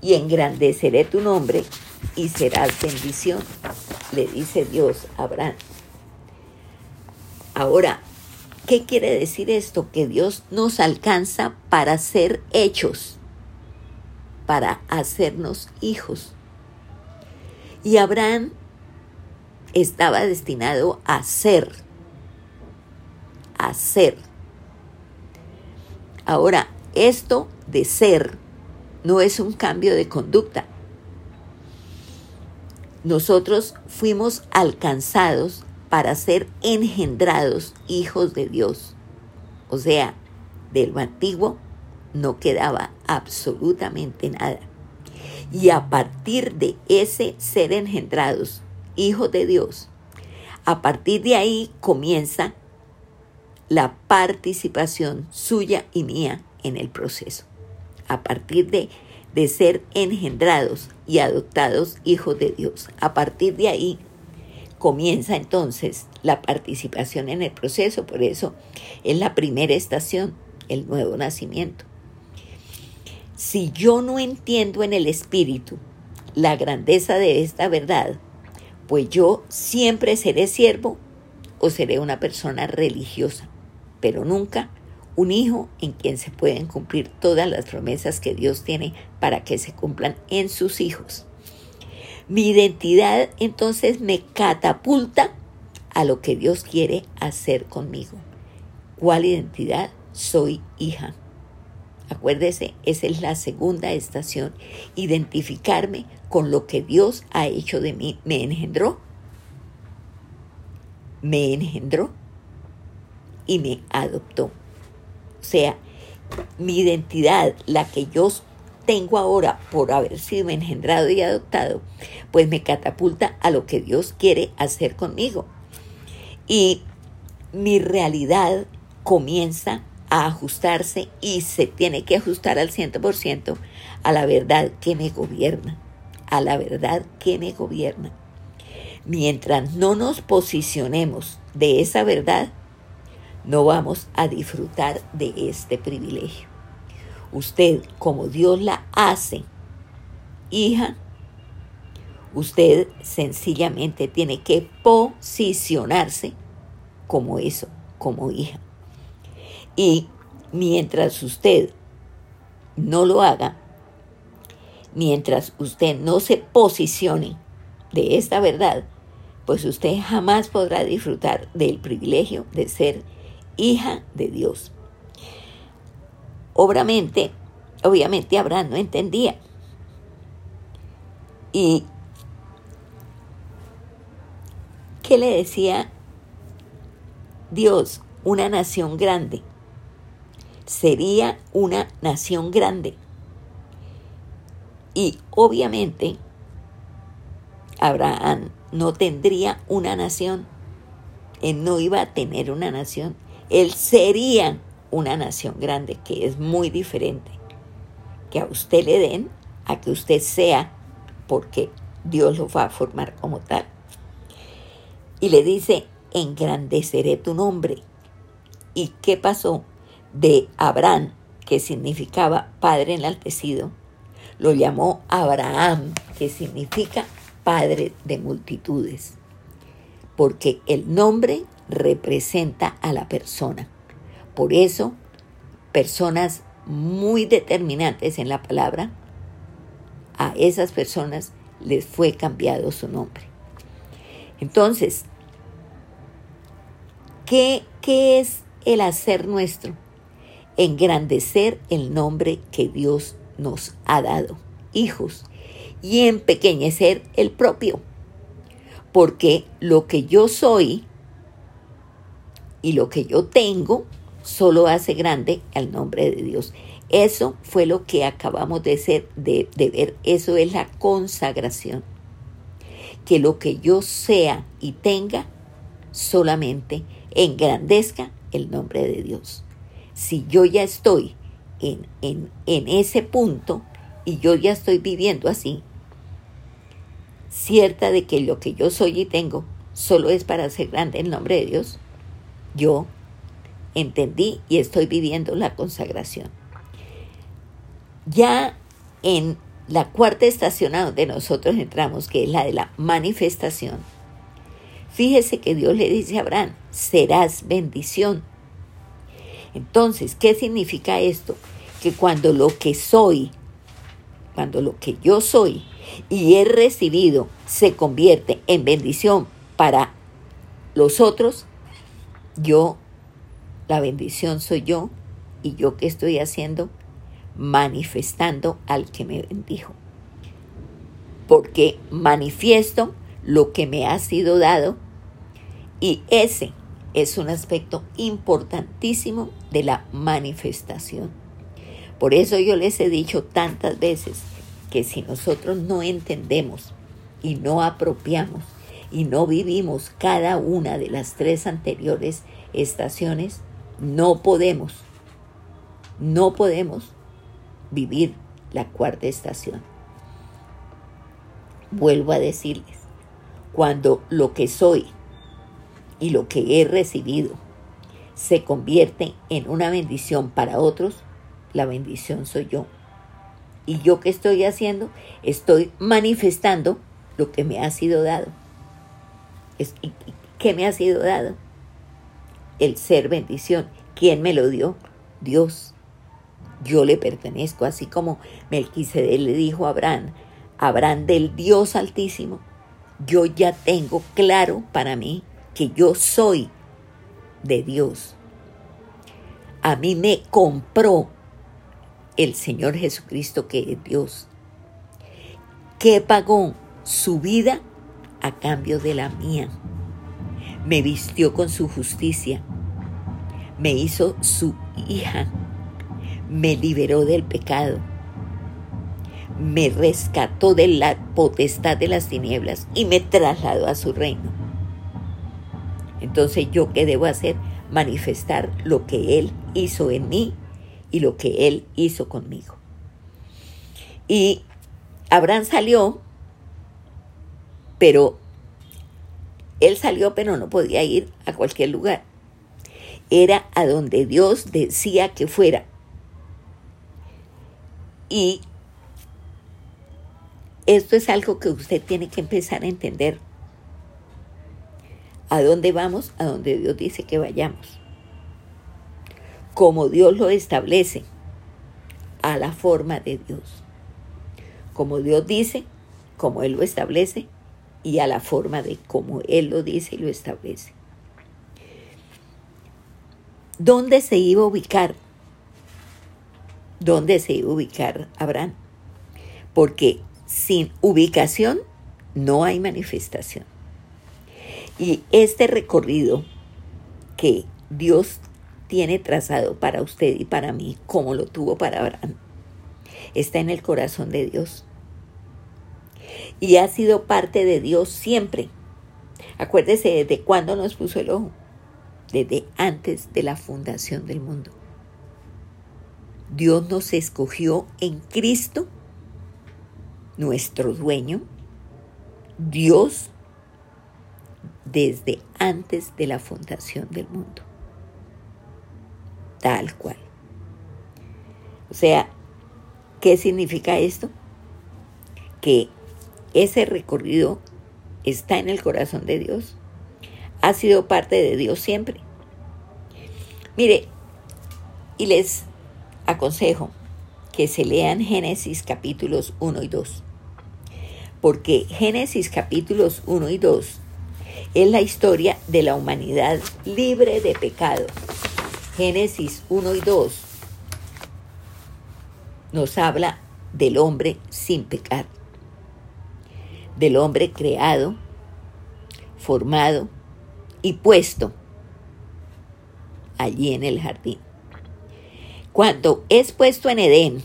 y 0.00 0.14
engrandeceré 0.14 1.04
tu 1.04 1.20
nombre, 1.20 1.64
y 2.16 2.28
serás 2.28 2.70
bendición, 2.80 3.40
le 4.12 4.26
dice 4.26 4.64
Dios 4.64 5.06
a 5.16 5.24
Abraham. 5.24 5.54
Ahora, 7.54 8.00
¿qué 8.66 8.84
quiere 8.84 9.18
decir 9.18 9.50
esto? 9.50 9.90
Que 9.92 10.06
Dios 10.06 10.42
nos 10.50 10.80
alcanza 10.80 11.54
para 11.68 11.98
ser 11.98 12.42
hechos, 12.52 13.16
para 14.46 14.80
hacernos 14.88 15.68
hijos. 15.80 16.32
Y 17.82 17.98
Abraham 17.98 18.52
estaba 19.72 20.20
destinado 20.20 21.00
a 21.04 21.22
ser 21.22 21.83
ser. 23.72 24.16
Ahora, 26.26 26.68
esto 26.94 27.48
de 27.66 27.84
ser 27.84 28.38
no 29.04 29.20
es 29.20 29.40
un 29.40 29.52
cambio 29.52 29.94
de 29.94 30.08
conducta. 30.08 30.66
Nosotros 33.04 33.74
fuimos 33.86 34.44
alcanzados 34.50 35.64
para 35.90 36.14
ser 36.14 36.48
engendrados 36.62 37.74
hijos 37.86 38.34
de 38.34 38.48
Dios. 38.48 38.94
O 39.68 39.78
sea, 39.78 40.14
de 40.72 40.86
lo 40.86 40.98
antiguo 40.98 41.58
no 42.14 42.40
quedaba 42.40 42.90
absolutamente 43.06 44.30
nada. 44.30 44.60
Y 45.52 45.70
a 45.70 45.90
partir 45.90 46.54
de 46.54 46.76
ese 46.88 47.34
ser 47.38 47.72
engendrados, 47.72 48.62
hijos 48.96 49.30
de 49.30 49.46
Dios, 49.46 49.88
a 50.64 50.80
partir 50.80 51.22
de 51.22 51.36
ahí 51.36 51.70
comienza 51.80 52.54
la 53.68 53.96
participación 54.08 55.26
suya 55.30 55.84
y 55.92 56.04
mía 56.04 56.42
en 56.62 56.76
el 56.76 56.88
proceso. 56.88 57.44
A 58.08 58.22
partir 58.22 58.70
de, 58.70 58.88
de 59.34 59.48
ser 59.48 59.82
engendrados 59.94 60.90
y 61.06 61.18
adoptados 61.18 61.96
hijos 62.04 62.38
de 62.38 62.50
Dios, 62.50 62.88
a 63.00 63.14
partir 63.14 63.56
de 63.56 63.68
ahí 63.68 63.98
comienza 64.78 65.34
entonces 65.36 66.06
la 66.22 66.42
participación 66.42 67.30
en 67.30 67.40
el 67.40 67.50
proceso. 67.50 68.04
Por 68.06 68.22
eso 68.22 68.54
es 69.02 69.18
la 69.18 69.34
primera 69.34 69.72
estación 69.72 70.34
el 70.68 70.86
nuevo 70.86 71.16
nacimiento. 71.16 71.84
Si 73.36 73.70
yo 73.72 74.02
no 74.02 74.18
entiendo 74.18 74.82
en 74.82 74.92
el 74.92 75.06
espíritu 75.06 75.78
la 76.34 76.56
grandeza 76.56 77.14
de 77.14 77.42
esta 77.42 77.68
verdad, 77.68 78.16
pues 78.86 79.08
yo 79.08 79.42
siempre 79.48 80.16
seré 80.16 80.46
siervo 80.46 80.98
o 81.58 81.70
seré 81.70 81.98
una 81.98 82.20
persona 82.20 82.66
religiosa, 82.66 83.48
pero 84.04 84.26
nunca 84.26 84.68
un 85.16 85.32
hijo 85.32 85.70
en 85.80 85.92
quien 85.92 86.18
se 86.18 86.30
pueden 86.30 86.66
cumplir 86.66 87.08
todas 87.08 87.48
las 87.48 87.64
promesas 87.64 88.20
que 88.20 88.34
Dios 88.34 88.62
tiene 88.62 88.92
para 89.18 89.44
que 89.44 89.56
se 89.56 89.72
cumplan 89.72 90.14
en 90.28 90.50
sus 90.50 90.82
hijos. 90.82 91.24
Mi 92.28 92.50
identidad 92.50 93.30
entonces 93.38 94.02
me 94.02 94.20
catapulta 94.20 95.32
a 95.94 96.04
lo 96.04 96.20
que 96.20 96.36
Dios 96.36 96.64
quiere 96.64 97.04
hacer 97.18 97.64
conmigo. 97.64 98.18
¿Cuál 98.98 99.24
identidad? 99.24 99.88
Soy 100.12 100.60
hija. 100.78 101.14
Acuérdese, 102.10 102.74
esa 102.84 103.06
es 103.06 103.22
la 103.22 103.36
segunda 103.36 103.90
estación, 103.92 104.52
identificarme 104.96 106.04
con 106.28 106.50
lo 106.50 106.66
que 106.66 106.82
Dios 106.82 107.24
ha 107.30 107.46
hecho 107.46 107.80
de 107.80 107.94
mí. 107.94 108.18
Me 108.26 108.42
engendró, 108.42 109.00
me 111.22 111.54
engendró 111.54 112.12
y 113.46 113.58
me 113.58 113.80
adoptó. 113.90 114.44
O 114.44 115.42
sea, 115.42 115.76
mi 116.58 116.78
identidad, 116.80 117.54
la 117.66 117.84
que 117.84 118.06
yo 118.06 118.30
tengo 118.86 119.18
ahora 119.18 119.58
por 119.70 119.92
haber 119.92 120.18
sido 120.18 120.50
engendrado 120.50 121.08
y 121.10 121.22
adoptado, 121.22 121.80
pues 122.30 122.48
me 122.48 122.62
catapulta 122.62 123.36
a 123.40 123.50
lo 123.50 123.66
que 123.66 123.80
Dios 123.80 124.14
quiere 124.18 124.50
hacer 124.56 124.96
conmigo. 124.96 125.46
Y 126.46 126.82
mi 127.52 127.78
realidad 127.78 128.66
comienza 129.02 129.82
a 130.10 130.26
ajustarse 130.26 131.08
y 131.20 131.40
se 131.40 131.66
tiene 131.66 132.04
que 132.04 132.16
ajustar 132.16 132.58
al 132.58 132.70
100% 132.70 133.56
a 134.02 134.12
la 134.12 134.26
verdad 134.26 134.70
que 134.80 134.96
me 134.96 135.08
gobierna, 135.10 135.78
a 136.26 136.40
la 136.40 136.56
verdad 136.58 137.04
que 137.18 137.38
me 137.38 137.52
gobierna. 137.52 138.12
Mientras 139.06 139.74
no 139.74 139.94
nos 139.94 140.20
posicionemos 140.20 141.38
de 141.54 141.80
esa 141.80 142.04
verdad, 142.04 142.48
no 143.44 143.64
vamos 143.64 144.08
a 144.14 144.28
disfrutar 144.28 145.00
de 145.12 145.32
este 145.36 145.78
privilegio. 145.78 146.48
Usted, 147.32 147.82
como 147.98 148.28
Dios 148.28 148.60
la 148.60 148.86
hace, 148.92 149.44
hija, 150.50 150.96
usted 152.34 152.88
sencillamente 153.02 154.08
tiene 154.08 154.42
que 154.42 154.68
posicionarse 154.82 156.32
como 157.06 157.38
eso, 157.38 157.68
como 157.98 158.30
hija. 158.30 158.60
Y 159.76 160.08
mientras 160.52 161.22
usted 161.22 161.70
no 162.76 163.04
lo 163.04 163.22
haga, 163.22 163.56
mientras 164.94 165.52
usted 165.58 165.98
no 165.98 166.20
se 166.20 166.36
posicione 166.36 167.36
de 167.92 168.16
esta 168.16 168.40
verdad, 168.40 168.84
pues 169.44 169.64
usted 169.64 169.98
jamás 170.02 170.48
podrá 170.48 170.84
disfrutar 170.84 171.52
del 171.52 171.78
privilegio 171.78 172.46
de 172.52 172.68
ser 172.68 173.02
hija 173.56 174.02
de 174.14 174.28
Dios. 174.28 174.72
Obviamente, 176.54 177.32
obviamente 177.82 178.38
Abraham 178.38 178.70
no 178.70 178.76
entendía. 178.76 179.36
Y 181.52 181.84
¿qué 185.02 185.18
le 185.18 185.36
decía 185.36 185.90
Dios? 187.50 188.00
Una 188.24 188.48
nación 188.48 188.96
grande. 188.96 189.42
Sería 190.64 191.38
una 191.52 191.88
nación 192.00 192.50
grande. 192.50 192.96
Y 194.94 195.18
obviamente 195.30 196.16
Abraham 197.80 198.50
no 198.72 198.92
tendría 198.92 199.60
una 199.68 199.94
nación. 199.96 200.46
Él 201.42 201.64
no 201.64 201.80
iba 201.80 202.00
a 202.00 202.14
tener 202.14 202.50
una 202.50 202.70
nación 202.70 203.14
él 203.50 203.72
sería 203.72 204.58
una 204.90 205.16
nación 205.16 205.56
grande, 205.58 205.98
que 206.04 206.26
es 206.26 206.38
muy 206.38 206.70
diferente. 206.70 207.30
Que 208.30 208.40
a 208.40 208.46
usted 208.46 208.84
le 208.84 208.98
den, 208.98 209.30
a 209.64 209.80
que 209.80 209.90
usted 209.90 210.20
sea, 210.20 210.72
porque 211.26 211.70
Dios 212.04 212.38
lo 212.38 212.48
va 212.48 212.64
a 212.64 212.70
formar 212.70 213.14
como 213.16 213.40
tal. 213.40 213.66
Y 215.20 215.30
le 215.30 215.42
dice, 215.42 215.86
engrandeceré 216.12 217.16
tu 217.16 217.34
nombre. 217.34 217.76
¿Y 218.74 218.88
qué 219.02 219.16
pasó? 219.16 219.64
De 220.12 220.48
Abraham, 220.56 221.12
que 221.46 221.60
significaba 221.60 222.52
padre 222.60 222.94
enaltecido, 222.94 223.70
lo 224.38 224.52
llamó 224.52 225.02
Abraham, 225.08 225.92
que 226.18 226.28
significa 226.28 227.04
padre 227.42 227.92
de 228.04 228.18
multitudes. 228.18 229.14
Porque 230.16 230.60
el 230.66 230.94
nombre 230.94 231.44
representa 231.68 232.76
a 232.80 232.92
la 232.92 233.08
persona. 233.08 233.68
Por 234.34 234.52
eso, 234.52 234.94
personas 235.72 236.42
muy 236.66 237.26
determinantes 237.26 238.18
en 238.18 238.28
la 238.28 238.42
palabra, 238.42 238.90
a 240.16 240.32
esas 240.36 240.72
personas 240.72 241.32
les 241.60 241.84
fue 241.84 242.12
cambiado 242.12 242.70
su 242.72 242.88
nombre. 242.88 243.24
Entonces, 244.40 245.04
¿qué, 247.26 247.62
qué 247.80 248.20
es 248.20 248.40
el 248.64 248.80
hacer 248.80 249.26
nuestro? 249.26 249.74
Engrandecer 250.56 251.60
el 251.70 251.92
nombre 251.94 252.38
que 252.52 252.68
Dios 252.68 253.16
nos 253.38 253.74
ha 253.86 254.02
dado, 254.02 254.36
hijos, 254.72 255.24
y 255.82 256.06
empequeñecer 256.06 257.02
el 257.14 257.30
propio. 257.30 257.80
Porque 258.92 259.44
lo 259.60 259.86
que 259.86 260.04
yo 260.04 260.28
soy 260.28 260.84
y 262.64 262.72
lo 262.72 262.88
que 262.88 263.04
yo 263.04 263.26
tengo 263.26 263.84
solo 264.22 264.68
hace 264.68 264.94
grande 264.94 265.42
al 265.54 265.70
nombre 265.70 266.10
de 266.10 266.22
Dios. 266.22 266.54
Eso 266.88 267.36
fue 267.42 267.66
lo 267.66 267.84
que 267.84 268.06
acabamos 268.06 268.62
de, 268.62 268.78
ser, 268.78 269.06
de, 269.16 269.50
de 269.54 269.68
ver. 269.68 269.96
Eso 270.02 270.38
es 270.38 270.50
la 270.54 270.66
consagración. 270.78 271.84
Que 273.04 273.18
lo 273.18 273.38
que 273.38 273.58
yo 273.58 273.82
sea 273.82 274.46
y 274.60 274.72
tenga 274.72 275.26
solamente 275.92 276.84
engrandezca 277.10 278.10
el 278.32 278.50
nombre 278.50 278.88
de 278.88 279.02
Dios. 279.02 279.44
Si 279.92 280.24
yo 280.26 280.46
ya 280.46 280.62
estoy 280.62 281.16
en, 281.60 281.86
en, 282.00 282.30
en 282.46 282.66
ese 282.66 283.02
punto 283.02 283.60
y 284.06 284.20
yo 284.20 284.34
ya 284.34 284.52
estoy 284.52 284.78
viviendo 284.78 285.28
así, 285.28 285.62
cierta 287.28 287.90
de 287.90 288.04
que 288.04 288.20
lo 288.20 288.40
que 288.40 288.54
yo 288.54 288.70
soy 288.70 289.02
y 289.02 289.04
tengo 289.04 289.44
solo 289.74 290.08
es 290.08 290.24
para 290.24 290.46
hacer 290.46 290.68
grande 290.68 291.00
el 291.00 291.10
nombre 291.10 291.36
de 291.36 291.44
Dios, 291.44 291.78
yo 292.54 292.86
entendí 293.74 294.40
y 294.48 294.58
estoy 294.58 294.86
viviendo 294.86 295.34
la 295.34 295.54
consagración. 295.54 296.30
Ya 298.06 298.56
en 299.02 299.36
la 299.68 299.90
cuarta 299.90 300.26
estación 300.26 300.74
a 300.74 300.84
donde 300.84 301.06
nosotros 301.06 301.56
entramos, 301.56 302.08
que 302.08 302.24
es 302.24 302.28
la 302.28 302.44
de 302.44 302.52
la 302.52 302.70
manifestación, 302.76 303.78
fíjese 304.92 305.38
que 305.38 305.54
Dios 305.54 305.76
le 305.76 305.88
dice 305.88 306.18
a 306.18 306.20
Abraham, 306.20 306.54
serás 306.70 307.48
bendición. 307.48 308.22
Entonces, 309.54 310.16
¿qué 310.18 310.34
significa 310.34 311.00
esto? 311.00 311.36
Que 311.82 311.92
cuando 311.92 312.32
lo 312.32 312.48
que 312.58 312.74
soy, 312.74 313.30
cuando 314.34 314.60
lo 314.60 314.78
que 314.78 314.96
yo 315.02 315.20
soy 315.20 315.62
y 316.08 316.34
he 316.34 316.44
recibido 316.44 317.28
se 317.46 317.74
convierte 317.74 318.40
en 318.46 318.64
bendición 318.64 319.26
para 319.56 319.92
los 320.74 321.00
otros, 321.00 321.46
yo, 322.36 322.76
la 323.68 323.80
bendición 323.80 324.40
soy 324.40 324.62
yo, 324.62 324.90
y 325.42 325.54
yo 325.54 325.76
qué 325.76 325.86
estoy 325.86 326.18
haciendo, 326.18 326.70
manifestando 327.36 328.58
al 328.66 328.90
que 328.90 329.04
me 329.04 329.22
bendijo. 329.22 329.72
Porque 331.28 331.78
manifiesto 331.90 332.94
lo 333.22 333.52
que 333.52 333.66
me 333.66 333.86
ha 333.86 333.98
sido 333.98 334.38
dado 334.38 334.76
y 335.80 336.02
ese 336.08 336.52
es 336.94 337.18
un 337.18 337.28
aspecto 337.28 337.82
importantísimo 337.96 339.30
de 339.50 339.64
la 339.64 339.84
manifestación. 339.92 341.10
Por 341.98 342.14
eso 342.14 342.38
yo 342.38 342.56
les 342.56 342.80
he 342.80 342.88
dicho 342.88 343.22
tantas 343.24 343.78
veces 343.78 344.22
que 344.70 344.84
si 344.84 345.02
nosotros 345.02 345.56
no 345.56 345.82
entendemos 345.82 346.72
y 347.22 347.36
no 347.36 347.62
apropiamos 347.62 348.42
y 348.94 349.04
no 349.04 349.26
vivimos 349.26 349.90
cada 349.98 350.36
una 350.36 350.78
de 350.78 350.88
las 350.88 351.14
tres 351.14 351.48
anteriores 351.48 352.22
estaciones, 352.52 353.40
no 353.80 354.22
podemos, 354.22 354.72
no 355.98 356.34
podemos 356.34 356.92
vivir 357.72 358.14
la 358.52 358.68
cuarta 358.68 359.08
estación. 359.08 359.60
Vuelvo 361.72 362.12
a 362.12 362.20
decirles, 362.20 362.78
cuando 363.52 364.00
lo 364.10 364.32
que 364.32 364.46
soy 364.46 364.86
y 365.98 366.10
lo 366.10 366.28
que 366.28 366.60
he 366.60 366.64
recibido 366.64 367.32
se 368.14 368.44
convierte 368.44 369.14
en 369.28 369.50
una 369.50 369.70
bendición 369.70 370.30
para 370.30 370.60
otros, 370.60 371.02
la 371.52 371.66
bendición 371.66 372.26
soy 372.26 372.46
yo. 372.46 372.66
¿Y 373.66 373.80
yo 373.80 373.98
qué 373.98 374.10
estoy 374.10 374.44
haciendo? 374.44 374.88
Estoy 375.24 375.72
manifestando 375.80 376.78
lo 377.16 377.32
que 377.32 377.42
me 377.42 377.58
ha 377.58 377.72
sido 377.72 378.04
dado. 378.04 378.26
¿Qué 380.38 380.54
me 380.54 380.66
ha 380.66 380.72
sido 380.72 381.02
dado? 381.02 381.36
El 382.58 382.76
ser 382.76 383.08
bendición. 383.08 383.68
¿Quién 383.94 384.22
me 384.22 384.34
lo 384.34 384.48
dio? 384.48 384.76
Dios. 385.20 385.74
Yo 386.62 386.84
le 386.84 386.96
pertenezco, 386.96 387.64
así 387.64 387.86
como 387.86 388.18
Melquisedec 388.50 389.20
le 389.20 389.34
dijo 389.34 389.66
a 389.66 389.70
Abraham, 389.70 390.12
Abraham 390.58 391.06
del 391.06 391.36
Dios 391.36 391.76
Altísimo, 391.76 392.40
yo 393.04 393.26
ya 393.26 393.52
tengo 393.52 394.02
claro 394.14 394.62
para 394.72 394.96
mí 394.96 395.22
que 395.52 395.70
yo 395.70 395.94
soy 395.94 396.48
de 397.42 397.62
Dios. 397.62 398.14
A 399.62 399.76
mí 399.76 399.94
me 399.94 400.22
compró 400.30 401.08
el 402.16 402.34
Señor 402.34 402.74
Jesucristo 402.76 403.48
que 403.48 403.72
es 403.72 403.84
Dios, 403.84 404.28
que 405.78 406.00
pagó 406.00 406.54
su 406.84 407.18
vida 407.20 407.60
a 408.24 408.32
cambio 408.32 408.78
de 408.78 408.94
la 408.94 409.10
mía. 409.10 409.50
Me 410.66 410.80
vistió 410.80 411.34
con 411.34 411.50
su 411.50 411.68
justicia, 411.68 412.42
me 413.58 413.72
hizo 413.72 414.16
su 414.22 414.54
hija, 414.88 415.30
me 416.30 416.56
liberó 416.56 417.04
del 417.04 417.22
pecado, 417.22 417.80
me 419.38 419.68
rescató 419.68 420.54
de 420.54 420.68
la 420.68 420.96
potestad 421.14 421.76
de 421.76 421.86
las 421.86 422.08
tinieblas 422.08 422.66
y 422.74 422.86
me 422.86 422.98
trasladó 423.00 423.66
a 423.66 423.74
su 423.74 423.92
reino. 423.92 424.32
Entonces 426.00 426.50
yo 426.50 426.72
qué 426.72 426.86
debo 426.86 427.04
hacer? 427.04 427.36
Manifestar 427.70 428.50
lo 428.64 428.86
que 428.86 429.18
Él 429.18 429.32
hizo 429.52 429.90
en 429.90 430.08
mí 430.08 430.32
y 430.90 431.00
lo 431.00 431.18
que 431.18 431.46
Él 431.46 431.66
hizo 431.76 432.08
conmigo. 432.08 432.56
Y 434.08 434.44
Abraham 435.10 435.44
salió, 435.44 436.00
pero 437.84 438.16
él 439.60 439.76
salió, 439.76 440.14
pero 440.14 440.38
no 440.38 440.48
podía 440.48 440.82
ir 440.82 441.12
a 441.26 441.34
cualquier 441.34 441.68
lugar. 441.68 442.02
Era 443.10 443.44
a 443.54 443.66
donde 443.66 444.06
Dios 444.06 444.52
decía 444.52 445.10
que 445.10 445.26
fuera. 445.26 445.66
Y 448.08 448.40
esto 450.64 450.96
es 450.96 451.10
algo 451.10 451.38
que 451.38 451.50
usted 451.50 451.82
tiene 451.82 452.08
que 452.08 452.22
empezar 452.22 452.62
a 452.62 452.68
entender. 452.68 453.18
¿A 455.28 455.42
dónde 455.42 455.72
vamos? 455.72 456.14
A 456.16 456.24
donde 456.24 456.56
Dios 456.56 456.78
dice 456.78 457.02
que 457.02 457.18
vayamos 457.18 457.84
como 459.52 459.88
Dios 459.90 460.16
lo 460.16 460.30
establece, 460.30 461.04
a 462.22 462.38
la 462.38 462.50
forma 462.50 462.98
de 463.00 463.18
Dios. 463.18 463.62
Como 464.72 465.00
Dios 465.00 465.26
dice, 465.26 465.64
como 466.16 466.42
Él 466.42 466.52
lo 466.52 466.62
establece, 466.62 467.28
y 467.84 468.00
a 468.00 468.08
la 468.08 468.18
forma 468.18 468.62
de 468.62 468.78
como 468.88 469.20
Él 469.28 469.50
lo 469.50 469.62
dice 469.62 469.94
y 469.94 469.98
lo 469.98 470.08
establece. 470.08 470.72
¿Dónde 473.58 474.00
se 474.00 474.16
iba 474.16 474.42
a 474.42 474.46
ubicar? 474.46 474.96
¿Dónde 476.80 477.20
se 477.20 477.34
iba 477.34 477.50
a 477.50 477.54
ubicar 477.54 478.08
Abraham? 478.16 478.54
Porque 479.52 480.00
sin 480.26 480.72
ubicación 480.80 481.60
no 482.16 482.42
hay 482.42 482.58
manifestación. 482.58 483.44
Y 484.78 485.04
este 485.12 485.46
recorrido 485.46 486.24
que 487.16 487.44
Dios 487.70 488.18
tiene 488.66 488.98
trazado 488.98 489.54
para 489.54 489.82
usted 489.82 490.18
y 490.18 490.24
para 490.24 490.52
mí, 490.52 490.76
como 490.86 491.14
lo 491.14 491.26
tuvo 491.26 491.56
para 491.56 491.80
Abraham, 491.80 492.14
está 493.14 493.38
en 493.38 493.50
el 493.50 493.62
corazón 493.62 494.10
de 494.10 494.26
Dios. 494.26 494.64
Y 496.40 496.56
ha 496.56 496.68
sido 496.68 497.04
parte 497.04 497.44
de 497.44 497.60
Dios 497.60 497.88
siempre. 497.88 498.48
Acuérdese 499.38 499.88
desde 499.90 500.22
cuándo 500.22 500.56
nos 500.56 500.74
puso 500.74 501.00
el 501.00 501.10
ojo. 501.10 501.30
Desde 502.12 502.44
antes 502.56 503.12
de 503.12 503.22
la 503.22 503.36
fundación 503.36 504.06
del 504.06 504.20
mundo. 504.20 504.50
Dios 506.34 506.68
nos 506.68 506.92
escogió 506.92 507.66
en 507.80 508.00
Cristo, 508.00 508.66
nuestro 510.16 510.74
dueño. 510.74 511.22
Dios 512.38 513.10
desde 514.64 515.20
antes 515.38 515.96
de 515.96 516.06
la 516.06 516.18
fundación 516.18 516.88
del 516.90 517.08
mundo 517.08 517.42
tal 519.44 519.74
cual. 519.74 519.98
O 521.70 521.74
sea, 521.74 522.08
¿qué 523.02 523.18
significa 523.18 523.76
esto? 523.76 524.08
Que 525.42 525.68
ese 526.34 526.64
recorrido 526.64 527.40
está 528.04 528.38
en 528.38 528.48
el 528.48 528.62
corazón 528.62 529.06
de 529.06 529.18
Dios, 529.18 529.56
ha 530.42 530.52
sido 530.52 530.86
parte 530.88 531.16
de 531.16 531.36
Dios 531.36 531.60
siempre. 531.60 532.00
Mire, 533.56 533.86
y 534.98 535.06
les 535.06 535.44
aconsejo 536.06 536.70
que 537.32 537.48
se 537.48 537.64
lean 537.64 538.00
Génesis 538.00 538.62
capítulos 538.62 539.32
1 539.40 539.62
y 539.62 539.68
2, 539.68 540.02
porque 541.20 541.66
Génesis 541.68 542.28
capítulos 542.28 543.02
1 543.06 543.30
y 543.30 543.38
2 543.38 543.80
es 544.54 544.70
la 544.70 544.80
historia 544.80 545.38
de 545.48 545.62
la 545.62 545.74
humanidad 545.74 546.38
libre 546.64 547.20
de 547.20 547.34
pecado 547.34 547.86
Génesis 548.76 549.44
1 549.48 549.74
y 549.76 549.80
2 549.80 550.20
nos 552.50 552.76
habla 552.78 553.18
del 553.52 553.78
hombre 553.78 554.16
sin 554.30 554.64
pecar, 554.64 555.06
del 556.76 556.96
hombre 556.96 557.32
creado, 557.32 557.96
formado 559.16 559.88
y 560.62 560.74
puesto 560.74 561.32
allí 563.18 563.54
en 563.54 563.62
el 563.62 563.80
jardín. 563.80 564.18
Cuando 565.52 566.04
es 566.08 566.32
puesto 566.32 566.68
en 566.68 566.78
Edén, 566.78 567.22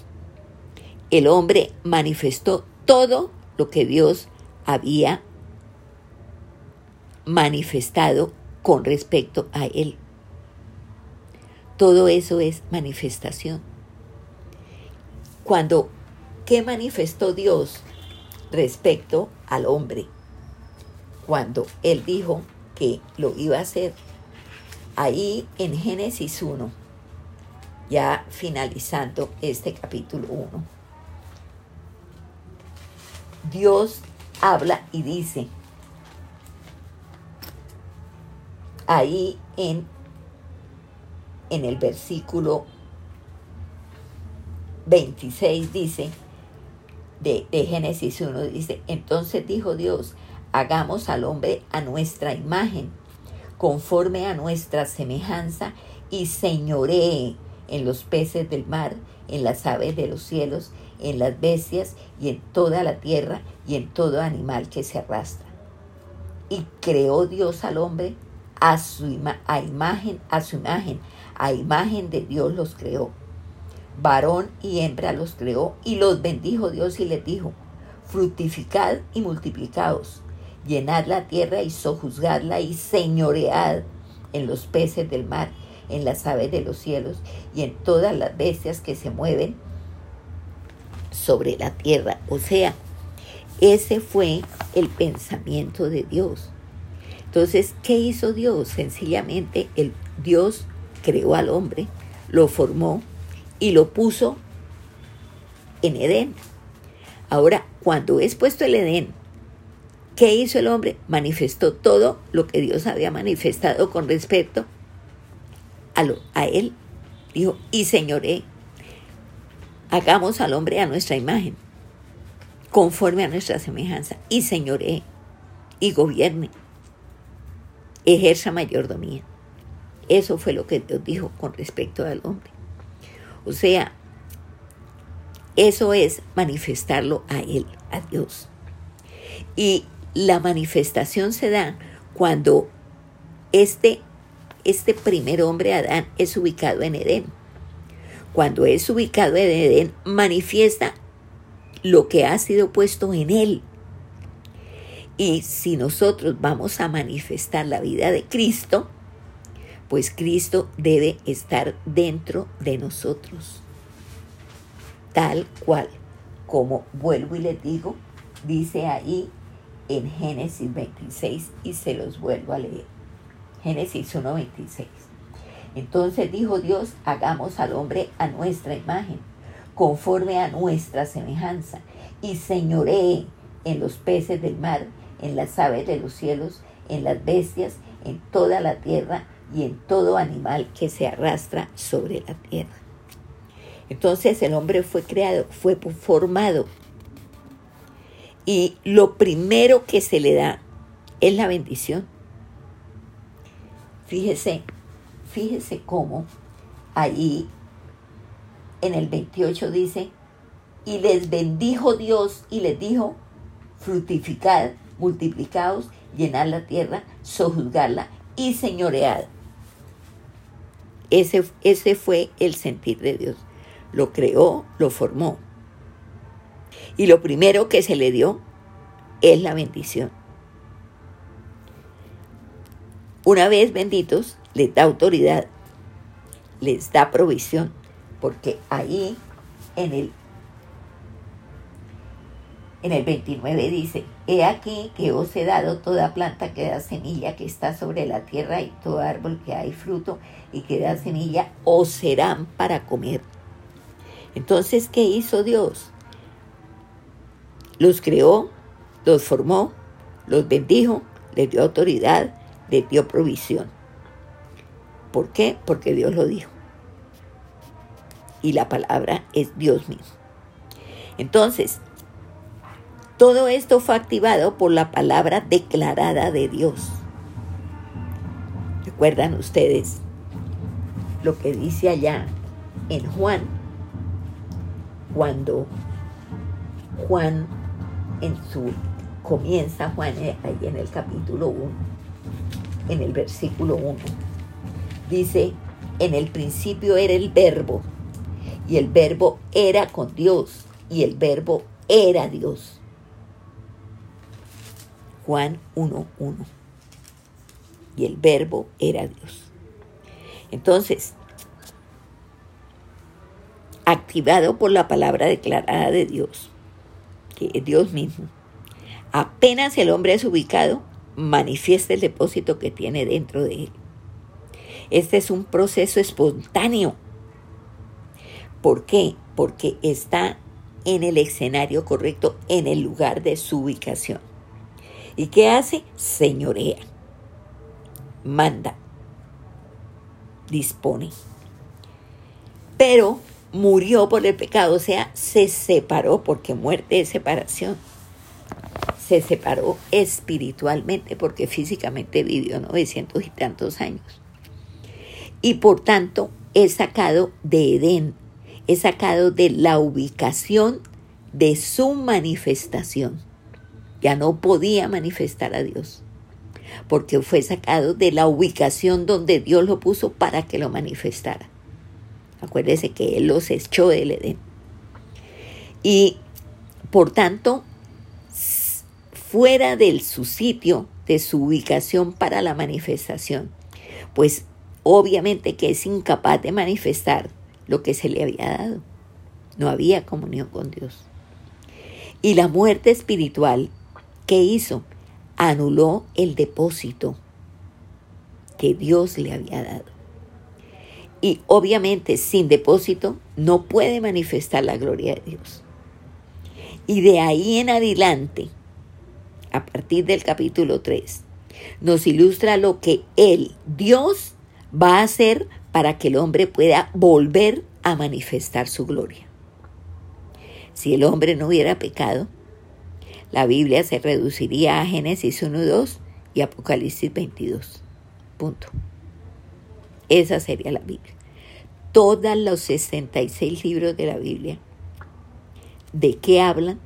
el 1.09 1.27
hombre 1.27 1.71
manifestó 1.83 2.63
todo 2.85 3.31
lo 3.57 3.69
que 3.69 3.85
Dios 3.85 4.27
había 4.65 5.23
manifestado 7.25 8.31
con 8.61 8.85
respecto 8.85 9.47
a 9.51 9.65
él. 9.65 9.97
Todo 11.77 12.07
eso 12.07 12.39
es 12.39 12.61
manifestación. 12.71 13.61
Cuando, 15.43 15.89
¿qué 16.45 16.61
manifestó 16.61 17.33
Dios 17.33 17.81
respecto 18.51 19.29
al 19.49 19.65
hombre? 19.65 20.07
Cuando 21.25 21.65
Él 21.83 22.05
dijo 22.05 22.41
que 22.75 23.01
lo 23.17 23.35
iba 23.35 23.57
a 23.57 23.61
hacer. 23.61 23.93
Ahí 24.95 25.47
en 25.57 25.77
Génesis 25.77 26.41
1, 26.41 26.69
ya 27.89 28.25
finalizando 28.29 29.29
este 29.41 29.73
capítulo 29.73 30.27
1, 30.29 30.49
Dios 33.51 34.01
habla 34.41 34.85
y 34.91 35.03
dice, 35.03 35.47
ahí 38.87 39.39
en 39.55 39.87
en 41.49 41.65
el 41.65 41.77
versículo 41.77 42.65
26 44.85 45.73
dice, 45.73 46.09
de, 47.21 47.45
de, 47.51 47.65
Génesis 47.65 48.21
1 48.21 48.43
dice, 48.43 48.81
entonces 48.87 49.45
dijo 49.45 49.75
Dios, 49.75 50.15
hagamos 50.51 51.09
al 51.09 51.23
hombre 51.23 51.61
a 51.71 51.81
nuestra 51.81 52.33
imagen, 52.33 52.91
conforme 53.57 54.25
a 54.27 54.35
nuestra 54.35 54.85
semejanza, 54.85 55.73
y 56.09 56.25
señoree 56.25 57.35
en 57.67 57.85
los 57.85 58.03
peces 58.03 58.49
del 58.49 58.65
mar, 58.65 58.95
en 59.27 59.43
las 59.43 59.65
aves 59.65 59.95
de 59.95 60.07
los 60.07 60.23
cielos, 60.23 60.71
en 60.99 61.19
las 61.19 61.39
bestias 61.39 61.95
y 62.19 62.29
en 62.29 62.41
toda 62.53 62.83
la 62.83 62.99
tierra 62.99 63.41
y 63.67 63.75
en 63.75 63.87
todo 63.89 64.21
animal 64.21 64.69
que 64.69 64.83
se 64.83 64.99
arrastra. 64.99 65.47
Y 66.49 66.65
creó 66.81 67.27
Dios 67.27 67.63
al 67.63 67.77
hombre 67.77 68.15
a 68.59 68.77
su 68.77 69.05
imagen, 69.05 70.19
a 70.29 70.41
su 70.41 70.55
imagen, 70.57 70.99
a 71.35 71.53
imagen 71.53 72.09
de 72.09 72.21
Dios 72.21 72.53
los 72.53 72.75
creó. 72.75 73.11
Varón 74.01 74.49
y 74.61 74.79
hembra 74.79 75.13
los 75.13 75.33
creó 75.33 75.75
y 75.83 75.95
los 75.95 76.21
bendijo 76.21 76.71
Dios 76.71 76.99
y 76.99 77.05
les 77.05 77.23
dijo, 77.23 77.53
fructificad 78.05 78.97
y 79.13 79.21
multiplicaos, 79.21 80.21
llenad 80.67 81.05
la 81.05 81.27
tierra 81.27 81.61
y 81.61 81.69
sojuzgadla 81.69 82.59
y 82.59 82.73
señoread 82.73 83.83
en 84.33 84.47
los 84.47 84.65
peces 84.65 85.09
del 85.09 85.25
mar, 85.25 85.51
en 85.89 86.05
las 86.05 86.25
aves 86.27 86.51
de 86.51 86.61
los 86.61 86.77
cielos 86.77 87.17
y 87.55 87.63
en 87.63 87.73
todas 87.75 88.15
las 88.15 88.37
bestias 88.37 88.81
que 88.81 88.95
se 88.95 89.09
mueven 89.09 89.55
sobre 91.11 91.57
la 91.57 91.71
tierra. 91.71 92.19
O 92.29 92.39
sea, 92.39 92.73
ese 93.61 93.99
fue 93.99 94.41
el 94.75 94.87
pensamiento 94.87 95.89
de 95.89 96.03
Dios. 96.03 96.49
Entonces, 97.25 97.75
¿qué 97.83 97.97
hizo 97.97 98.33
Dios? 98.33 98.69
Sencillamente 98.69 99.69
el 99.75 99.93
Dios 100.23 100.65
creó 101.03 101.35
al 101.35 101.49
hombre, 101.49 101.87
lo 102.29 102.47
formó 102.47 103.01
y 103.59 103.71
lo 103.71 103.89
puso 103.93 104.37
en 105.81 105.95
Edén. 105.95 106.35
Ahora, 107.29 107.65
cuando 107.83 108.19
es 108.19 108.35
puesto 108.35 108.65
el 108.65 108.75
Edén, 108.75 109.13
¿qué 110.15 110.33
hizo 110.33 110.59
el 110.59 110.67
hombre? 110.67 110.97
Manifestó 111.07 111.73
todo 111.73 112.19
lo 112.31 112.47
que 112.47 112.61
Dios 112.61 112.87
había 112.87 113.11
manifestado 113.11 113.89
con 113.91 114.07
respecto 114.07 114.65
a, 115.95 116.03
lo, 116.03 116.17
a 116.33 116.45
él. 116.45 116.73
Dijo, 117.33 117.57
y 117.71 117.85
señoré, 117.85 118.43
hagamos 119.91 120.41
al 120.41 120.53
hombre 120.53 120.79
a 120.79 120.87
nuestra 120.87 121.15
imagen, 121.15 121.55
conforme 122.71 123.23
a 123.23 123.27
nuestra 123.27 123.59
semejanza, 123.59 124.17
y 124.29 124.41
señoré, 124.41 125.03
y 125.79 125.91
gobierne, 125.91 126.49
ejerza 128.05 128.51
mayordomía. 128.51 129.23
Eso 130.07 130.39
fue 130.39 130.53
lo 130.53 130.65
que 130.65 130.79
Dios 130.79 131.03
dijo 131.03 131.31
con 131.39 131.53
respecto 131.53 132.03
al 132.03 132.21
hombre. 132.23 132.58
O 133.45 133.51
sea, 133.51 133.93
eso 135.55 135.93
es 135.93 136.21
manifestarlo 136.35 137.23
a 137.27 137.39
Él, 137.39 137.65
a 137.91 138.01
Dios. 138.01 138.47
Y 139.55 139.85
la 140.13 140.39
manifestación 140.39 141.33
se 141.33 141.49
da 141.49 141.77
cuando 142.13 142.69
este, 143.51 144.01
este 144.63 144.93
primer 144.93 145.41
hombre, 145.41 145.73
Adán, 145.73 146.07
es 146.17 146.35
ubicado 146.37 146.81
en 146.81 146.95
Edén. 146.95 147.25
Cuando 148.33 148.65
es 148.65 148.89
ubicado 148.89 149.35
en 149.35 149.49
Edén, 149.49 149.93
manifiesta 150.05 150.93
lo 151.83 152.07
que 152.07 152.25
ha 152.25 152.37
sido 152.37 152.71
puesto 152.71 153.13
en 153.13 153.29
él. 153.29 153.61
Y 155.17 155.41
si 155.41 155.77
nosotros 155.77 156.39
vamos 156.39 156.79
a 156.79 156.87
manifestar 156.87 157.65
la 157.65 157.81
vida 157.81 158.11
de 158.11 158.23
Cristo, 158.23 158.89
pues 159.89 160.13
Cristo 160.15 160.69
debe 160.77 161.17
estar 161.25 161.75
dentro 161.85 162.47
de 162.59 162.77
nosotros 162.77 163.61
tal 165.13 165.47
cual, 165.65 165.89
como 166.47 166.85
vuelvo 166.93 167.35
y 167.35 167.39
les 167.39 167.61
digo, 167.61 167.95
dice 168.45 168.87
ahí 168.87 169.29
en 169.87 170.09
Génesis 170.09 170.73
26 170.73 171.49
y 171.63 171.73
se 171.73 171.93
los 171.93 172.19
vuelvo 172.19 172.53
a 172.53 172.59
leer. 172.59 172.85
Génesis 173.63 174.15
1.26. 174.15 174.85
Entonces 175.75 176.31
dijo 176.31 176.59
Dios, 176.59 176.93
hagamos 177.05 177.59
al 177.59 177.73
hombre 177.73 178.09
a 178.17 178.27
nuestra 178.27 178.75
imagen, 178.75 179.19
conforme 179.75 180.39
a 180.39 180.47
nuestra 180.47 181.05
semejanza, 181.05 181.79
y 182.21 182.35
señoree 182.37 183.25
en 183.65 183.79
los 183.79 183.93
peces 183.93 184.41
del 184.41 184.57
mar, 184.57 184.87
en 185.21 185.35
las 185.35 185.59
aves 185.59 185.85
de 185.85 185.99
los 185.99 186.13
cielos, 186.13 186.61
en 186.87 187.03
las 187.03 187.23
bestias, 187.23 187.75
en 188.05 188.19
toda 188.31 188.61
la 188.61 188.75
tierra 188.75 189.25
y 189.53 189.63
en 189.63 189.77
todo 189.87 190.17
animal 190.17 190.67
que 190.77 190.89
se 190.89 191.07
arrastra 191.07 191.69
sobre 191.75 192.21
la 192.21 192.33
tierra. 192.35 192.75
Entonces 193.89 194.41
el 194.41 194.53
hombre 194.53 194.83
fue 194.83 195.01
creado, 195.01 195.45
fue 195.49 195.75
formado. 195.75 196.67
Y 198.45 198.77
lo 198.83 199.17
primero 199.17 199.85
que 199.85 200.01
se 200.01 200.19
le 200.19 200.33
da 200.33 200.61
es 201.21 201.33
la 201.33 201.47
bendición. 201.47 202.07
Fíjese, 204.07 204.63
fíjese 205.31 205.81
cómo 205.85 206.25
ahí 206.95 207.47
en 208.81 208.93
el 208.93 209.07
28 209.07 209.71
dice, 209.71 210.09
y 210.85 210.99
les 210.99 211.29
bendijo 211.29 211.95
Dios 211.95 212.45
y 212.49 212.61
les 212.61 212.79
dijo, 212.79 213.15
frutificad, 213.77 214.71
multiplicaos, 214.97 215.89
llenad 216.17 216.47
la 216.47 216.65
tierra, 216.65 217.03
sojuzgarla 217.21 218.07
y 218.35 218.53
señoread. 218.53 219.25
Ese, 221.11 221.43
ese 221.63 221.95
fue 221.95 222.29
el 222.39 222.55
sentir 222.55 222.99
de 222.99 223.17
Dios 223.17 223.37
lo 223.91 224.11
creó, 224.13 224.65
lo 224.77 224.89
formó. 224.89 225.37
Y 226.97 227.07
lo 227.07 227.21
primero 227.21 227.69
que 227.69 227.81
se 227.81 227.95
le 227.95 228.11
dio 228.11 228.39
es 229.21 229.41
la 229.41 229.53
bendición. 229.53 230.11
Una 233.25 233.49
vez 233.49 233.73
benditos, 233.73 234.37
les 234.53 234.73
da 234.73 234.83
autoridad, 234.83 235.47
les 236.61 236.91
da 236.91 237.11
provisión, 237.11 237.71
porque 238.21 238.57
ahí 238.69 239.17
en 239.75 239.93
el, 239.93 240.11
en 242.81 242.93
el 242.93 243.03
29 243.03 243.69
dice, 243.69 244.05
he 244.25 244.45
aquí 244.45 244.91
que 244.95 245.11
os 245.11 245.35
he 245.35 245.43
dado 245.43 245.79
toda 245.79 246.13
planta 246.13 246.53
que 246.53 246.69
da 246.69 246.79
semilla 246.79 247.35
que 247.35 247.45
está 247.45 247.75
sobre 247.75 248.05
la 248.05 248.21
tierra 248.21 248.61
y 248.61 248.73
todo 248.83 248.99
árbol 248.99 249.41
que 249.45 249.53
hay 249.53 249.73
fruto 249.73 250.17
y 250.53 250.61
que 250.61 250.79
da 250.79 250.95
semilla, 250.95 251.51
os 251.65 251.89
serán 251.89 252.45
para 252.45 252.85
comer. 252.85 253.21
Entonces, 254.33 254.87
¿qué 254.89 255.01
hizo 255.01 255.43
Dios? 255.43 255.91
Los 257.79 258.01
creó, 258.01 258.49
los 259.03 259.23
formó, 259.23 259.73
los 260.27 260.47
bendijo, 260.47 261.01
les 261.35 261.49
dio 261.49 261.63
autoridad, 261.63 262.33
les 262.69 262.87
dio 262.87 263.07
provisión. 263.07 263.69
¿Por 265.11 265.29
qué? 265.29 265.57
Porque 265.65 265.93
Dios 265.93 266.13
lo 266.13 266.25
dijo. 266.25 266.49
Y 268.41 268.53
la 268.53 268.69
palabra 268.69 269.25
es 269.33 269.57
Dios 269.57 269.89
mismo. 269.89 270.15
Entonces, 271.17 271.81
todo 273.19 273.49
esto 273.49 273.81
fue 273.81 273.95
activado 273.95 274.57
por 274.57 274.71
la 274.71 274.91
palabra 274.91 275.41
declarada 275.41 276.31
de 276.31 276.47
Dios. 276.47 276.89
¿Recuerdan 278.85 279.33
ustedes 279.33 279.97
lo 281.21 281.37
que 281.37 281.51
dice 281.51 281.89
allá 281.89 282.27
en 282.87 283.05
Juan 283.11 283.41
cuando 285.13 285.67
Juan 287.09 287.45
en 288.21 288.37
su 288.53 288.71
comienza 289.21 289.89
Juan 289.89 290.17
eh, 290.19 290.37
ahí 290.43 290.57
en 290.61 290.77
el 290.77 290.89
capítulo 290.89 291.49
1, 291.49 291.59
en 292.87 293.01
el 293.01 293.11
versículo 293.11 293.75
1. 293.75 293.95
Dice, 295.09 295.51
en 295.99 296.13
el 296.13 296.29
principio 296.29 296.95
era 296.95 297.13
el 297.13 297.29
verbo, 297.31 297.81
y 298.65 298.77
el 298.77 298.87
verbo 298.87 299.39
era 299.51 299.87
con 299.87 300.15
Dios, 300.15 300.63
y 300.89 301.03
el 301.03 301.17
verbo 301.17 301.63
era 301.89 302.29
Dios. 302.29 302.78
Juan 305.29 305.59
1.1. 305.75 306.37
Y 307.95 308.05
el 308.05 308.17
verbo 308.17 308.65
era 308.79 309.05
Dios. 309.05 309.43
Entonces, 310.49 311.13
activado 313.85 314.57
por 314.57 314.71
la 314.71 314.87
palabra 314.87 315.27
declarada 315.27 315.91
de 315.91 316.07
Dios, 316.07 316.49
que 317.35 317.51
es 317.53 317.63
Dios 317.63 317.91
mismo. 317.91 318.25
Apenas 319.11 319.77
el 319.77 319.91
hombre 319.91 320.15
es 320.15 320.23
ubicado, 320.23 320.81
manifiesta 321.15 321.93
el 321.93 321.99
depósito 321.99 322.57
que 322.57 322.71
tiene 322.71 323.05
dentro 323.05 323.43
de 323.43 323.65
él. 323.65 323.71
Este 324.89 325.17
es 325.17 325.29
un 325.29 325.43
proceso 325.43 325.99
espontáneo. 325.99 326.95
¿Por 328.63 328.87
qué? 328.87 329.13
Porque 329.35 329.77
está 329.83 330.39
en 330.85 331.03
el 331.03 331.19
escenario 331.19 331.85
correcto, 331.85 332.35
en 332.47 332.65
el 332.65 332.81
lugar 332.81 333.21
de 333.21 333.37
su 333.37 333.59
ubicación. 333.59 334.28
¿Y 335.19 335.27
qué 335.27 335.49
hace? 335.49 335.83
Señorea, 335.97 336.77
manda, 338.23 338.77
dispone. 340.49 341.09
Pero 342.77 343.19
murió 343.51 344.07
por 344.07 344.25
el 344.25 344.37
pecado, 344.37 344.75
o 344.75 344.79
sea, 344.79 345.11
se 345.13 345.49
separó, 345.49 346.23
porque 346.23 346.53
muerte 346.53 347.01
es 347.01 347.09
separación. 347.09 347.75
Se 348.97 349.21
separó 349.21 349.77
espiritualmente 349.91 351.17
porque 351.17 351.47
físicamente 351.47 352.23
vivió 352.23 352.61
900 352.61 353.21
y 353.25 353.29
tantos 353.29 353.81
años. 353.81 354.21
Y 355.41 355.55
por 355.55 355.81
tanto 355.81 356.29
es 356.53 356.75
sacado 356.75 357.31
de 357.43 357.75
Edén, 357.75 358.15
es 358.67 358.83
sacado 358.83 359.31
de 359.31 359.49
la 359.49 359.79
ubicación 359.79 360.79
de 361.33 361.57
su 361.57 361.93
manifestación. 361.93 363.27
Ya 364.01 364.15
no 364.15 364.39
podía 364.39 364.87
manifestar 364.87 365.53
a 365.53 365.63
Dios, 365.63 366.01
porque 366.87 367.21
fue 367.21 367.41
sacado 367.41 367.93
de 367.93 368.11
la 368.11 368.27
ubicación 368.27 369.05
donde 369.05 369.39
Dios 369.39 369.65
lo 369.65 369.79
puso 369.79 370.11
para 370.11 370.43
que 370.43 370.57
lo 370.57 370.69
manifestara. 370.69 371.49
Acuérdese 372.41 372.89
que 372.89 373.17
Él 373.17 373.27
los 373.27 373.49
echó 373.51 373.89
del 373.89 374.11
Edén. 374.11 374.37
Y 375.83 376.17
por 376.91 377.11
tanto, 377.11 377.63
fuera 379.11 379.75
de 379.75 379.99
su 379.99 380.25
sitio, 380.25 380.87
de 381.05 381.19
su 381.19 381.43
ubicación 381.43 382.13
para 382.13 382.41
la 382.41 382.55
manifestación, 382.55 383.51
pues 384.13 384.45
obviamente 384.83 385.55
que 385.55 385.71
es 385.71 385.85
incapaz 385.85 386.41
de 386.41 386.51
manifestar 386.51 387.29
lo 387.67 387.83
que 387.83 387.93
se 387.93 388.09
le 388.09 388.23
había 388.23 388.57
dado. 388.57 388.81
No 389.57 389.69
había 389.69 390.05
comunión 390.05 390.47
con 390.47 390.71
Dios. 390.71 391.03
Y 392.21 392.33
la 392.33 392.47
muerte 392.47 392.91
espiritual, 392.91 393.69
¿qué 394.29 394.43
hizo? 394.43 394.83
Anuló 395.37 396.05
el 396.13 396.35
depósito 396.35 397.15
que 398.59 398.75
Dios 398.75 399.17
le 399.17 399.33
había 399.33 399.63
dado. 399.63 399.85
y 401.19 401.41
obviamente 401.47 402.15
sin 402.15 402.47
depósito 402.47 403.17
no 403.35 403.63
puede 403.63 403.99
manifestar 404.01 404.63
la 404.63 404.77
gloria 404.77 405.15
de 405.15 405.21
Dios. 405.31 405.63
Y 406.85 407.01
de 407.01 407.19
ahí 407.19 407.57
en 407.57 407.71
adelante, 407.71 408.49
a 409.51 409.65
partir 409.65 410.05
del 410.05 410.23
capítulo 410.23 410.81
3, 410.81 411.21
nos 411.81 412.05
ilustra 412.05 412.57
lo 412.57 412.79
que 412.79 413.01
Él, 413.15 413.55
Dios, 413.65 414.35
va 414.71 414.99
a 414.99 415.03
hacer 415.03 415.47
para 415.71 415.97
que 415.97 416.09
el 416.09 416.17
hombre 416.17 416.45
pueda 416.45 416.91
volver 416.93 417.63
a 417.81 417.95
manifestar 417.95 418.67
su 418.67 418.85
gloria. 418.85 419.27
Si 420.75 420.93
el 420.93 421.03
hombre 421.03 421.35
no 421.35 421.47
hubiera 421.47 421.79
pecado, 421.79 422.27
la 423.31 423.45
Biblia 423.45 423.83
se 423.83 423.99
reduciría 423.99 424.81
a 424.81 424.85
Génesis 424.85 425.43
1.2 425.43 425.97
y 426.33 426.41
Apocalipsis 426.41 427.13
22. 427.13 427.81
Punto. 428.37 428.67
Esa 430.09 430.39
sería 430.39 430.71
la 430.71 430.79
Biblia. 430.79 431.13
Todos 431.91 432.37
los 432.37 432.59
66 432.61 433.63
libros 433.63 433.95
de 433.97 434.05
la 434.05 434.17
Biblia, 434.17 434.57
¿de 435.93 436.15
qué 436.15 436.41
hablan? 436.41 436.79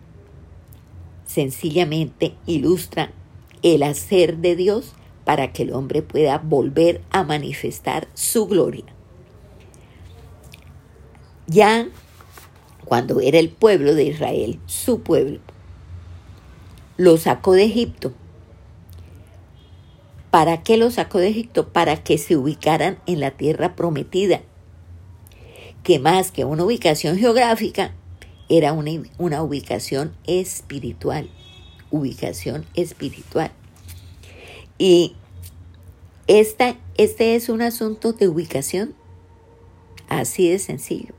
Sencillamente 1.25 2.35
ilustran 2.45 3.11
el 3.61 3.83
hacer 3.83 4.37
de 4.37 4.55
Dios 4.55 4.93
para 5.23 5.53
que 5.53 5.63
el 5.63 5.73
hombre 5.73 6.01
pueda 6.01 6.37
volver 6.37 7.01
a 7.11 7.23
manifestar 7.23 8.07
su 8.13 8.47
gloria. 8.47 8.85
Ya 11.47 11.87
cuando 12.85 13.21
era 13.21 13.39
el 13.39 13.49
pueblo 13.49 13.95
de 13.95 14.05
Israel, 14.05 14.59
su 14.65 15.01
pueblo, 15.01 15.39
lo 16.97 17.17
sacó 17.17 17.53
de 17.53 17.65
Egipto. 17.65 18.13
¿Para 20.31 20.63
qué 20.63 20.77
lo 20.77 20.89
sacó 20.89 21.19
de 21.19 21.29
Egipto? 21.29 21.69
Para 21.69 22.03
que 22.03 22.17
se 22.17 22.35
ubicaran 22.35 22.97
en 23.05 23.19
la 23.19 23.31
tierra 23.31 23.75
prometida, 23.75 24.41
que 25.83 25.99
más 25.99 26.31
que 26.31 26.45
una 26.45 26.63
ubicación 26.63 27.17
geográfica, 27.17 27.93
era 28.49 28.73
una, 28.73 28.91
una 29.17 29.43
ubicación 29.43 30.15
espiritual, 30.25 31.29
ubicación 31.91 32.65
espiritual. 32.73 33.51
Y 34.77 35.15
esta, 36.27 36.77
este 36.97 37.35
es 37.35 37.49
un 37.49 37.61
asunto 37.61 38.13
de 38.13 38.27
ubicación, 38.27 38.95
así 40.09 40.49
de 40.49 40.59
sencillo. 40.59 41.13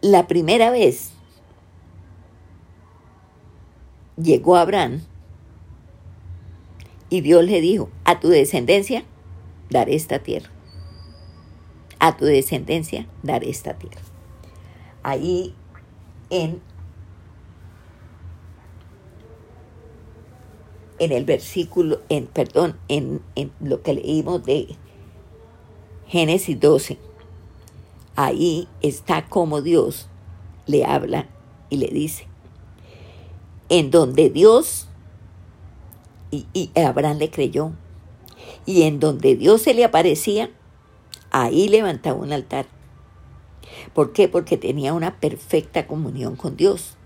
La 0.00 0.26
primera 0.26 0.70
vez 0.70 1.12
llegó 4.22 4.56
Abraham 4.56 5.00
y 7.08 7.20
Dios 7.20 7.44
le 7.44 7.60
dijo, 7.60 7.90
a 8.04 8.20
tu 8.20 8.28
descendencia 8.28 9.04
daré 9.68 9.94
esta 9.94 10.20
tierra. 10.20 10.50
A 11.98 12.16
tu 12.16 12.24
descendencia 12.24 13.06
daré 13.22 13.50
esta 13.50 13.74
tierra. 13.74 14.00
Ahí 15.02 15.54
en, 16.30 16.60
en 20.98 21.12
el 21.12 21.24
versículo, 21.24 22.00
en, 22.08 22.26
perdón, 22.26 22.78
en, 22.88 23.20
en 23.34 23.52
lo 23.60 23.82
que 23.82 23.94
leímos 23.94 24.44
de 24.44 24.76
Génesis 26.06 26.58
12 26.58 27.10
ahí 28.16 28.68
está 28.82 29.26
como 29.26 29.62
Dios 29.62 30.08
le 30.66 30.84
habla 30.84 31.26
y 31.70 31.78
le 31.78 31.86
dice, 31.88 32.26
en 33.70 33.90
donde 33.90 34.28
Dios, 34.28 34.88
y, 36.30 36.70
Abraham 36.76 37.16
le 37.16 37.30
creyó, 37.30 37.72
y 38.66 38.82
en 38.82 39.00
donde 39.00 39.34
Dios 39.36 39.62
se 39.62 39.72
le 39.72 39.84
aparecía, 39.84 40.50
ahí 41.30 41.68
levantaba 41.68 42.20
un 42.20 42.32
altar. 42.32 42.66
¿Por 43.94 44.12
qué? 44.12 44.28
Porque 44.28 44.58
tenía 44.58 44.92
una 44.92 45.18
perfecta 45.18 45.86
comunión 45.86 46.36
con 46.36 46.56
Dios. 46.56 46.96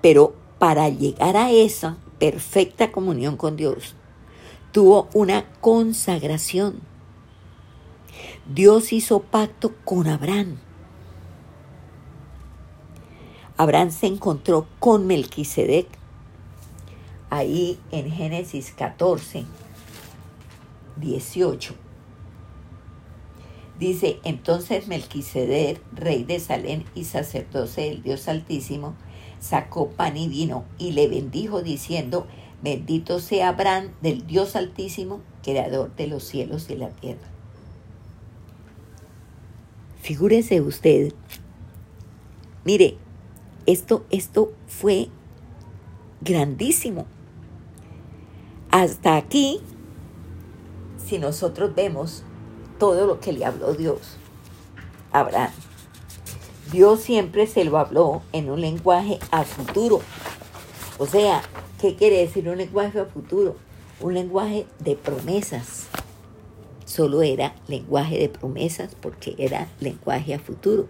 Pero 0.00 0.36
para 0.60 0.88
llegar 0.88 1.36
a 1.36 1.50
esa 1.50 1.96
perfecta 2.20 2.92
comunión 2.92 3.36
con 3.36 3.56
Dios, 3.56 3.96
tuvo 4.70 5.08
una 5.12 5.50
consagración 5.60 6.94
Dios 8.46 8.92
hizo 8.92 9.20
pacto 9.20 9.74
con 9.84 10.06
Abraham. 10.06 10.58
Abraham 13.56 13.92
se 13.92 14.06
encontró 14.06 14.66
con 14.80 15.06
Melquisedec. 15.06 15.86
Ahí 17.30 17.78
en 17.92 18.10
Génesis 18.10 18.72
14, 18.72 19.44
18. 20.96 21.74
Dice, 23.78 24.18
entonces 24.24 24.88
Melquisedec, 24.88 25.80
rey 25.92 26.24
de 26.24 26.40
Salem 26.40 26.84
y 26.94 27.04
sacerdote 27.04 27.82
del 27.82 28.02
Dios 28.02 28.28
Altísimo, 28.28 28.94
sacó 29.40 29.90
pan 29.90 30.16
y 30.16 30.28
vino 30.28 30.64
y 30.78 30.92
le 30.92 31.08
bendijo 31.08 31.62
diciendo, 31.62 32.26
bendito 32.62 33.20
sea 33.20 33.50
Abraham 33.50 33.90
del 34.00 34.26
Dios 34.26 34.56
Altísimo, 34.56 35.20
creador 35.42 35.94
de 35.94 36.06
los 36.08 36.24
cielos 36.24 36.70
y 36.70 36.76
la 36.76 36.88
tierra. 36.90 37.28
Figúrese 40.00 40.60
usted, 40.60 41.12
mire, 42.64 42.98
esto, 43.66 44.04
esto 44.10 44.52
fue 44.66 45.08
grandísimo. 46.20 47.06
Hasta 48.70 49.16
aquí, 49.16 49.60
si 51.04 51.18
nosotros 51.18 51.74
vemos 51.74 52.24
todo 52.78 53.06
lo 53.06 53.20
que 53.20 53.32
le 53.32 53.44
habló 53.44 53.74
Dios 53.74 54.16
Abraham, 55.12 55.52
Dios 56.72 57.00
siempre 57.00 57.46
se 57.46 57.64
lo 57.64 57.78
habló 57.78 58.22
en 58.32 58.50
un 58.50 58.60
lenguaje 58.60 59.18
a 59.30 59.44
futuro. 59.44 60.00
O 60.98 61.06
sea, 61.06 61.42
¿qué 61.80 61.94
quiere 61.94 62.18
decir 62.18 62.48
un 62.48 62.58
lenguaje 62.58 62.98
a 63.00 63.04
futuro? 63.04 63.56
Un 64.00 64.14
lenguaje 64.14 64.66
de 64.80 64.96
promesas 64.96 65.86
solo 66.84 67.22
era 67.22 67.54
lenguaje 67.68 68.18
de 68.18 68.28
promesas 68.28 68.94
porque 69.00 69.34
era 69.38 69.68
lenguaje 69.80 70.34
a 70.34 70.38
futuro. 70.38 70.88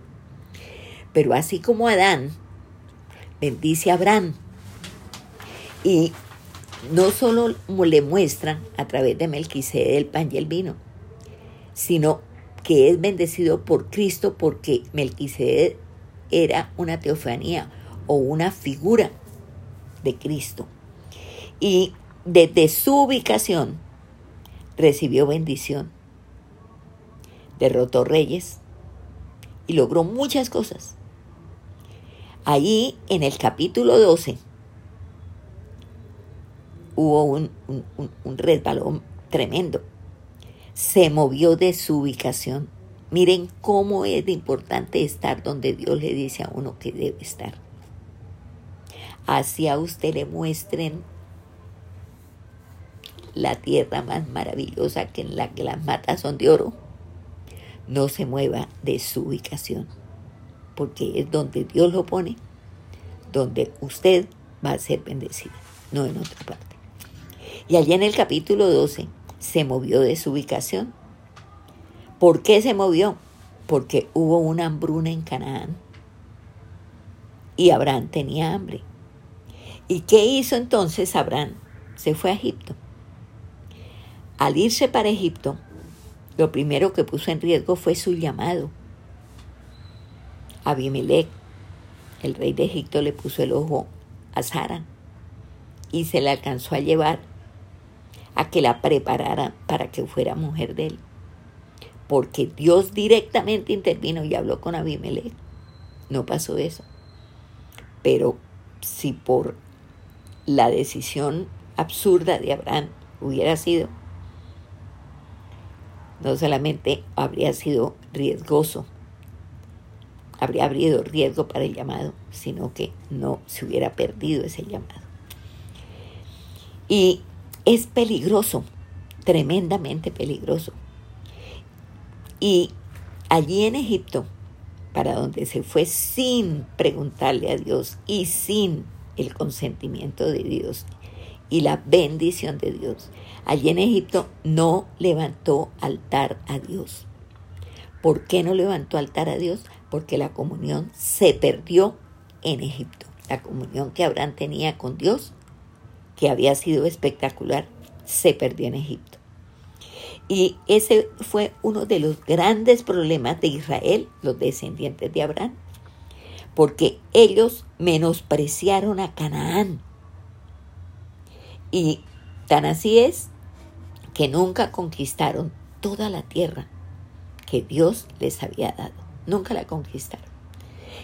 Pero 1.12 1.34
así 1.34 1.60
como 1.60 1.88
Adán 1.88 2.30
bendice 3.44 3.90
a 3.90 3.94
Abraham 3.94 4.32
y 5.82 6.12
no 6.92 7.10
solo 7.10 7.54
le 7.68 8.00
muestran 8.00 8.62
a 8.78 8.86
través 8.86 9.18
de 9.18 9.28
Melquisede 9.28 9.98
el 9.98 10.06
pan 10.06 10.30
y 10.32 10.38
el 10.38 10.46
vino, 10.46 10.76
sino 11.74 12.20
que 12.62 12.88
es 12.88 13.00
bendecido 13.00 13.66
por 13.66 13.90
Cristo 13.90 14.36
porque 14.38 14.82
Melquisede 14.94 15.76
era 16.30 16.72
una 16.78 17.00
teofanía 17.00 17.70
o 18.06 18.14
una 18.14 18.50
figura 18.50 19.10
de 20.02 20.14
Cristo. 20.14 20.66
Y 21.60 21.92
desde 22.24 22.68
su 22.68 22.96
ubicación 22.96 23.78
recibió 24.78 25.26
bendición 25.26 25.90
derrotó 27.58 28.04
reyes 28.04 28.58
y 29.66 29.74
logró 29.74 30.02
muchas 30.02 30.50
cosas. 30.50 30.96
Allí 32.44 32.98
en 33.08 33.22
el 33.22 33.38
capítulo 33.38 33.98
12 33.98 34.36
hubo 36.94 37.24
un, 37.24 37.50
resbalón 38.36 39.02
tremendo. 39.30 39.82
Se 40.74 41.08
movió 41.08 41.56
de 41.56 41.72
su 41.72 42.00
ubicación. 42.00 42.68
Miren 43.10 43.48
cómo 43.60 44.04
es 44.04 44.28
importante 44.28 45.02
estar 45.04 45.42
donde 45.42 45.72
Dios 45.72 45.98
le 45.98 46.12
dice 46.12 46.42
a 46.42 46.50
uno 46.52 46.78
que 46.78 46.92
debe 46.92 47.16
estar. 47.20 47.54
Así 49.26 49.68
a 49.68 49.78
usted 49.78 50.12
le 50.12 50.26
muestren 50.26 51.02
la 53.32 53.54
tierra 53.54 54.02
más 54.02 54.28
maravillosa 54.28 55.06
que 55.06 55.22
en 55.22 55.34
la 55.36 55.54
que 55.54 55.64
las 55.64 55.82
matas 55.84 56.20
son 56.20 56.36
de 56.36 56.50
oro 56.50 56.74
no 57.88 58.08
se 58.08 58.26
mueva 58.26 58.68
de 58.82 58.98
su 58.98 59.22
ubicación, 59.22 59.88
porque 60.74 61.20
es 61.20 61.30
donde 61.30 61.64
Dios 61.64 61.92
lo 61.92 62.04
pone, 62.04 62.36
donde 63.32 63.72
usted 63.80 64.26
va 64.64 64.72
a 64.72 64.78
ser 64.78 65.00
bendecida, 65.00 65.54
no 65.92 66.04
en 66.04 66.16
otra 66.16 66.44
parte. 66.46 66.76
Y 67.68 67.76
allí 67.76 67.92
en 67.92 68.02
el 68.02 68.14
capítulo 68.14 68.68
12 68.70 69.06
se 69.38 69.64
movió 69.64 70.00
de 70.00 70.16
su 70.16 70.32
ubicación. 70.32 70.92
¿Por 72.18 72.42
qué 72.42 72.62
se 72.62 72.74
movió? 72.74 73.16
Porque 73.66 74.08
hubo 74.14 74.38
una 74.38 74.66
hambruna 74.66 75.10
en 75.10 75.22
Canaán 75.22 75.76
y 77.56 77.70
Abraham 77.70 78.08
tenía 78.08 78.52
hambre. 78.54 78.82
¿Y 79.88 80.00
qué 80.00 80.24
hizo 80.24 80.56
entonces 80.56 81.14
Abraham? 81.14 81.54
Se 81.96 82.14
fue 82.14 82.30
a 82.30 82.34
Egipto. 82.34 82.74
Al 84.38 84.56
irse 84.56 84.88
para 84.88 85.08
Egipto, 85.08 85.56
lo 86.36 86.50
primero 86.50 86.92
que 86.92 87.04
puso 87.04 87.30
en 87.30 87.40
riesgo 87.40 87.76
fue 87.76 87.94
su 87.94 88.14
llamado. 88.14 88.70
Abimelech, 90.64 91.26
el 92.22 92.34
rey 92.34 92.52
de 92.52 92.64
Egipto, 92.64 93.02
le 93.02 93.12
puso 93.12 93.42
el 93.42 93.52
ojo 93.52 93.86
a 94.34 94.42
Sara 94.42 94.82
y 95.92 96.04
se 96.04 96.20
la 96.20 96.32
alcanzó 96.32 96.74
a 96.74 96.80
llevar 96.80 97.20
a 98.34 98.50
que 98.50 98.60
la 98.60 98.80
preparara 98.80 99.54
para 99.66 99.90
que 99.90 100.06
fuera 100.06 100.34
mujer 100.34 100.74
de 100.74 100.88
él. 100.88 100.98
Porque 102.08 102.46
Dios 102.46 102.92
directamente 102.92 103.72
intervino 103.72 104.24
y 104.24 104.34
habló 104.34 104.60
con 104.60 104.74
Abimelech. 104.74 105.32
No 106.10 106.26
pasó 106.26 106.58
eso. 106.58 106.84
Pero 108.02 108.36
si 108.80 109.12
por 109.12 109.54
la 110.46 110.68
decisión 110.68 111.46
absurda 111.76 112.38
de 112.38 112.52
Abraham 112.52 112.88
hubiera 113.20 113.56
sido, 113.56 113.88
no 116.22 116.36
solamente 116.36 117.02
habría 117.16 117.52
sido 117.52 117.94
riesgoso, 118.12 118.86
habría 120.38 120.64
habido 120.64 121.02
riesgo 121.02 121.48
para 121.48 121.64
el 121.64 121.74
llamado, 121.74 122.12
sino 122.30 122.72
que 122.74 122.92
no 123.10 123.40
se 123.46 123.64
hubiera 123.64 123.94
perdido 123.94 124.44
ese 124.44 124.62
llamado. 124.62 125.02
Y 126.88 127.22
es 127.64 127.86
peligroso, 127.86 128.64
tremendamente 129.24 130.10
peligroso. 130.10 130.72
Y 132.40 132.70
allí 133.28 133.64
en 133.64 133.74
Egipto, 133.74 134.26
para 134.92 135.14
donde 135.14 135.46
se 135.46 135.62
fue 135.62 135.86
sin 135.86 136.66
preguntarle 136.76 137.50
a 137.50 137.56
Dios 137.56 137.98
y 138.06 138.26
sin 138.26 138.84
el 139.16 139.34
consentimiento 139.34 140.26
de 140.26 140.42
Dios 140.42 140.86
y 141.48 141.60
la 141.62 141.82
bendición 141.86 142.58
de 142.58 142.72
Dios, 142.72 143.10
allí 143.44 143.68
en 143.70 143.78
Egipto 143.78 144.28
no 144.44 144.86
levantó 144.98 145.70
altar 145.80 146.38
a 146.46 146.58
Dios. 146.58 147.06
¿Por 148.02 148.24
qué 148.26 148.42
no 148.42 148.54
levantó 148.54 148.98
altar 148.98 149.28
a 149.30 149.38
Dios? 149.38 149.64
Porque 149.94 150.18
la 150.18 150.30
comunión 150.30 150.90
se 150.92 151.34
perdió 151.34 151.94
en 152.42 152.62
Egipto. 152.62 153.06
La 153.28 153.44
comunión 153.44 153.92
que 153.92 154.02
Abraham 154.02 154.34
tenía 154.34 154.76
con 154.76 154.98
Dios 154.98 155.32
que 156.16 156.28
había 156.28 156.56
sido 156.56 156.84
espectacular, 156.84 157.68
se 158.04 158.34
perdió 158.34 158.66
en 158.66 158.74
Egipto. 158.74 159.18
Y 160.26 160.56
ese 160.66 161.08
fue 161.20 161.52
uno 161.62 161.86
de 161.86 162.00
los 162.00 162.24
grandes 162.26 162.82
problemas 162.82 163.40
de 163.40 163.46
Israel, 163.46 164.08
los 164.20 164.36
descendientes 164.36 165.12
de 165.12 165.22
Abraham, 165.22 165.54
porque 166.56 166.98
ellos 167.12 167.64
menospreciaron 167.78 168.98
a 168.98 169.14
Canaán. 169.14 169.80
Y 171.70 172.00
tan 172.48 172.64
así 172.64 172.98
es 172.98 173.28
que 174.12 174.26
nunca 174.26 174.72
conquistaron 174.72 175.52
toda 175.80 176.10
la 176.10 176.22
tierra 176.22 176.66
que 177.46 177.62
Dios 177.62 178.08
les 178.18 178.42
había 178.42 178.72
dado. 178.72 179.03
Nunca 179.26 179.54
la 179.54 179.64
conquistaron. 179.64 180.26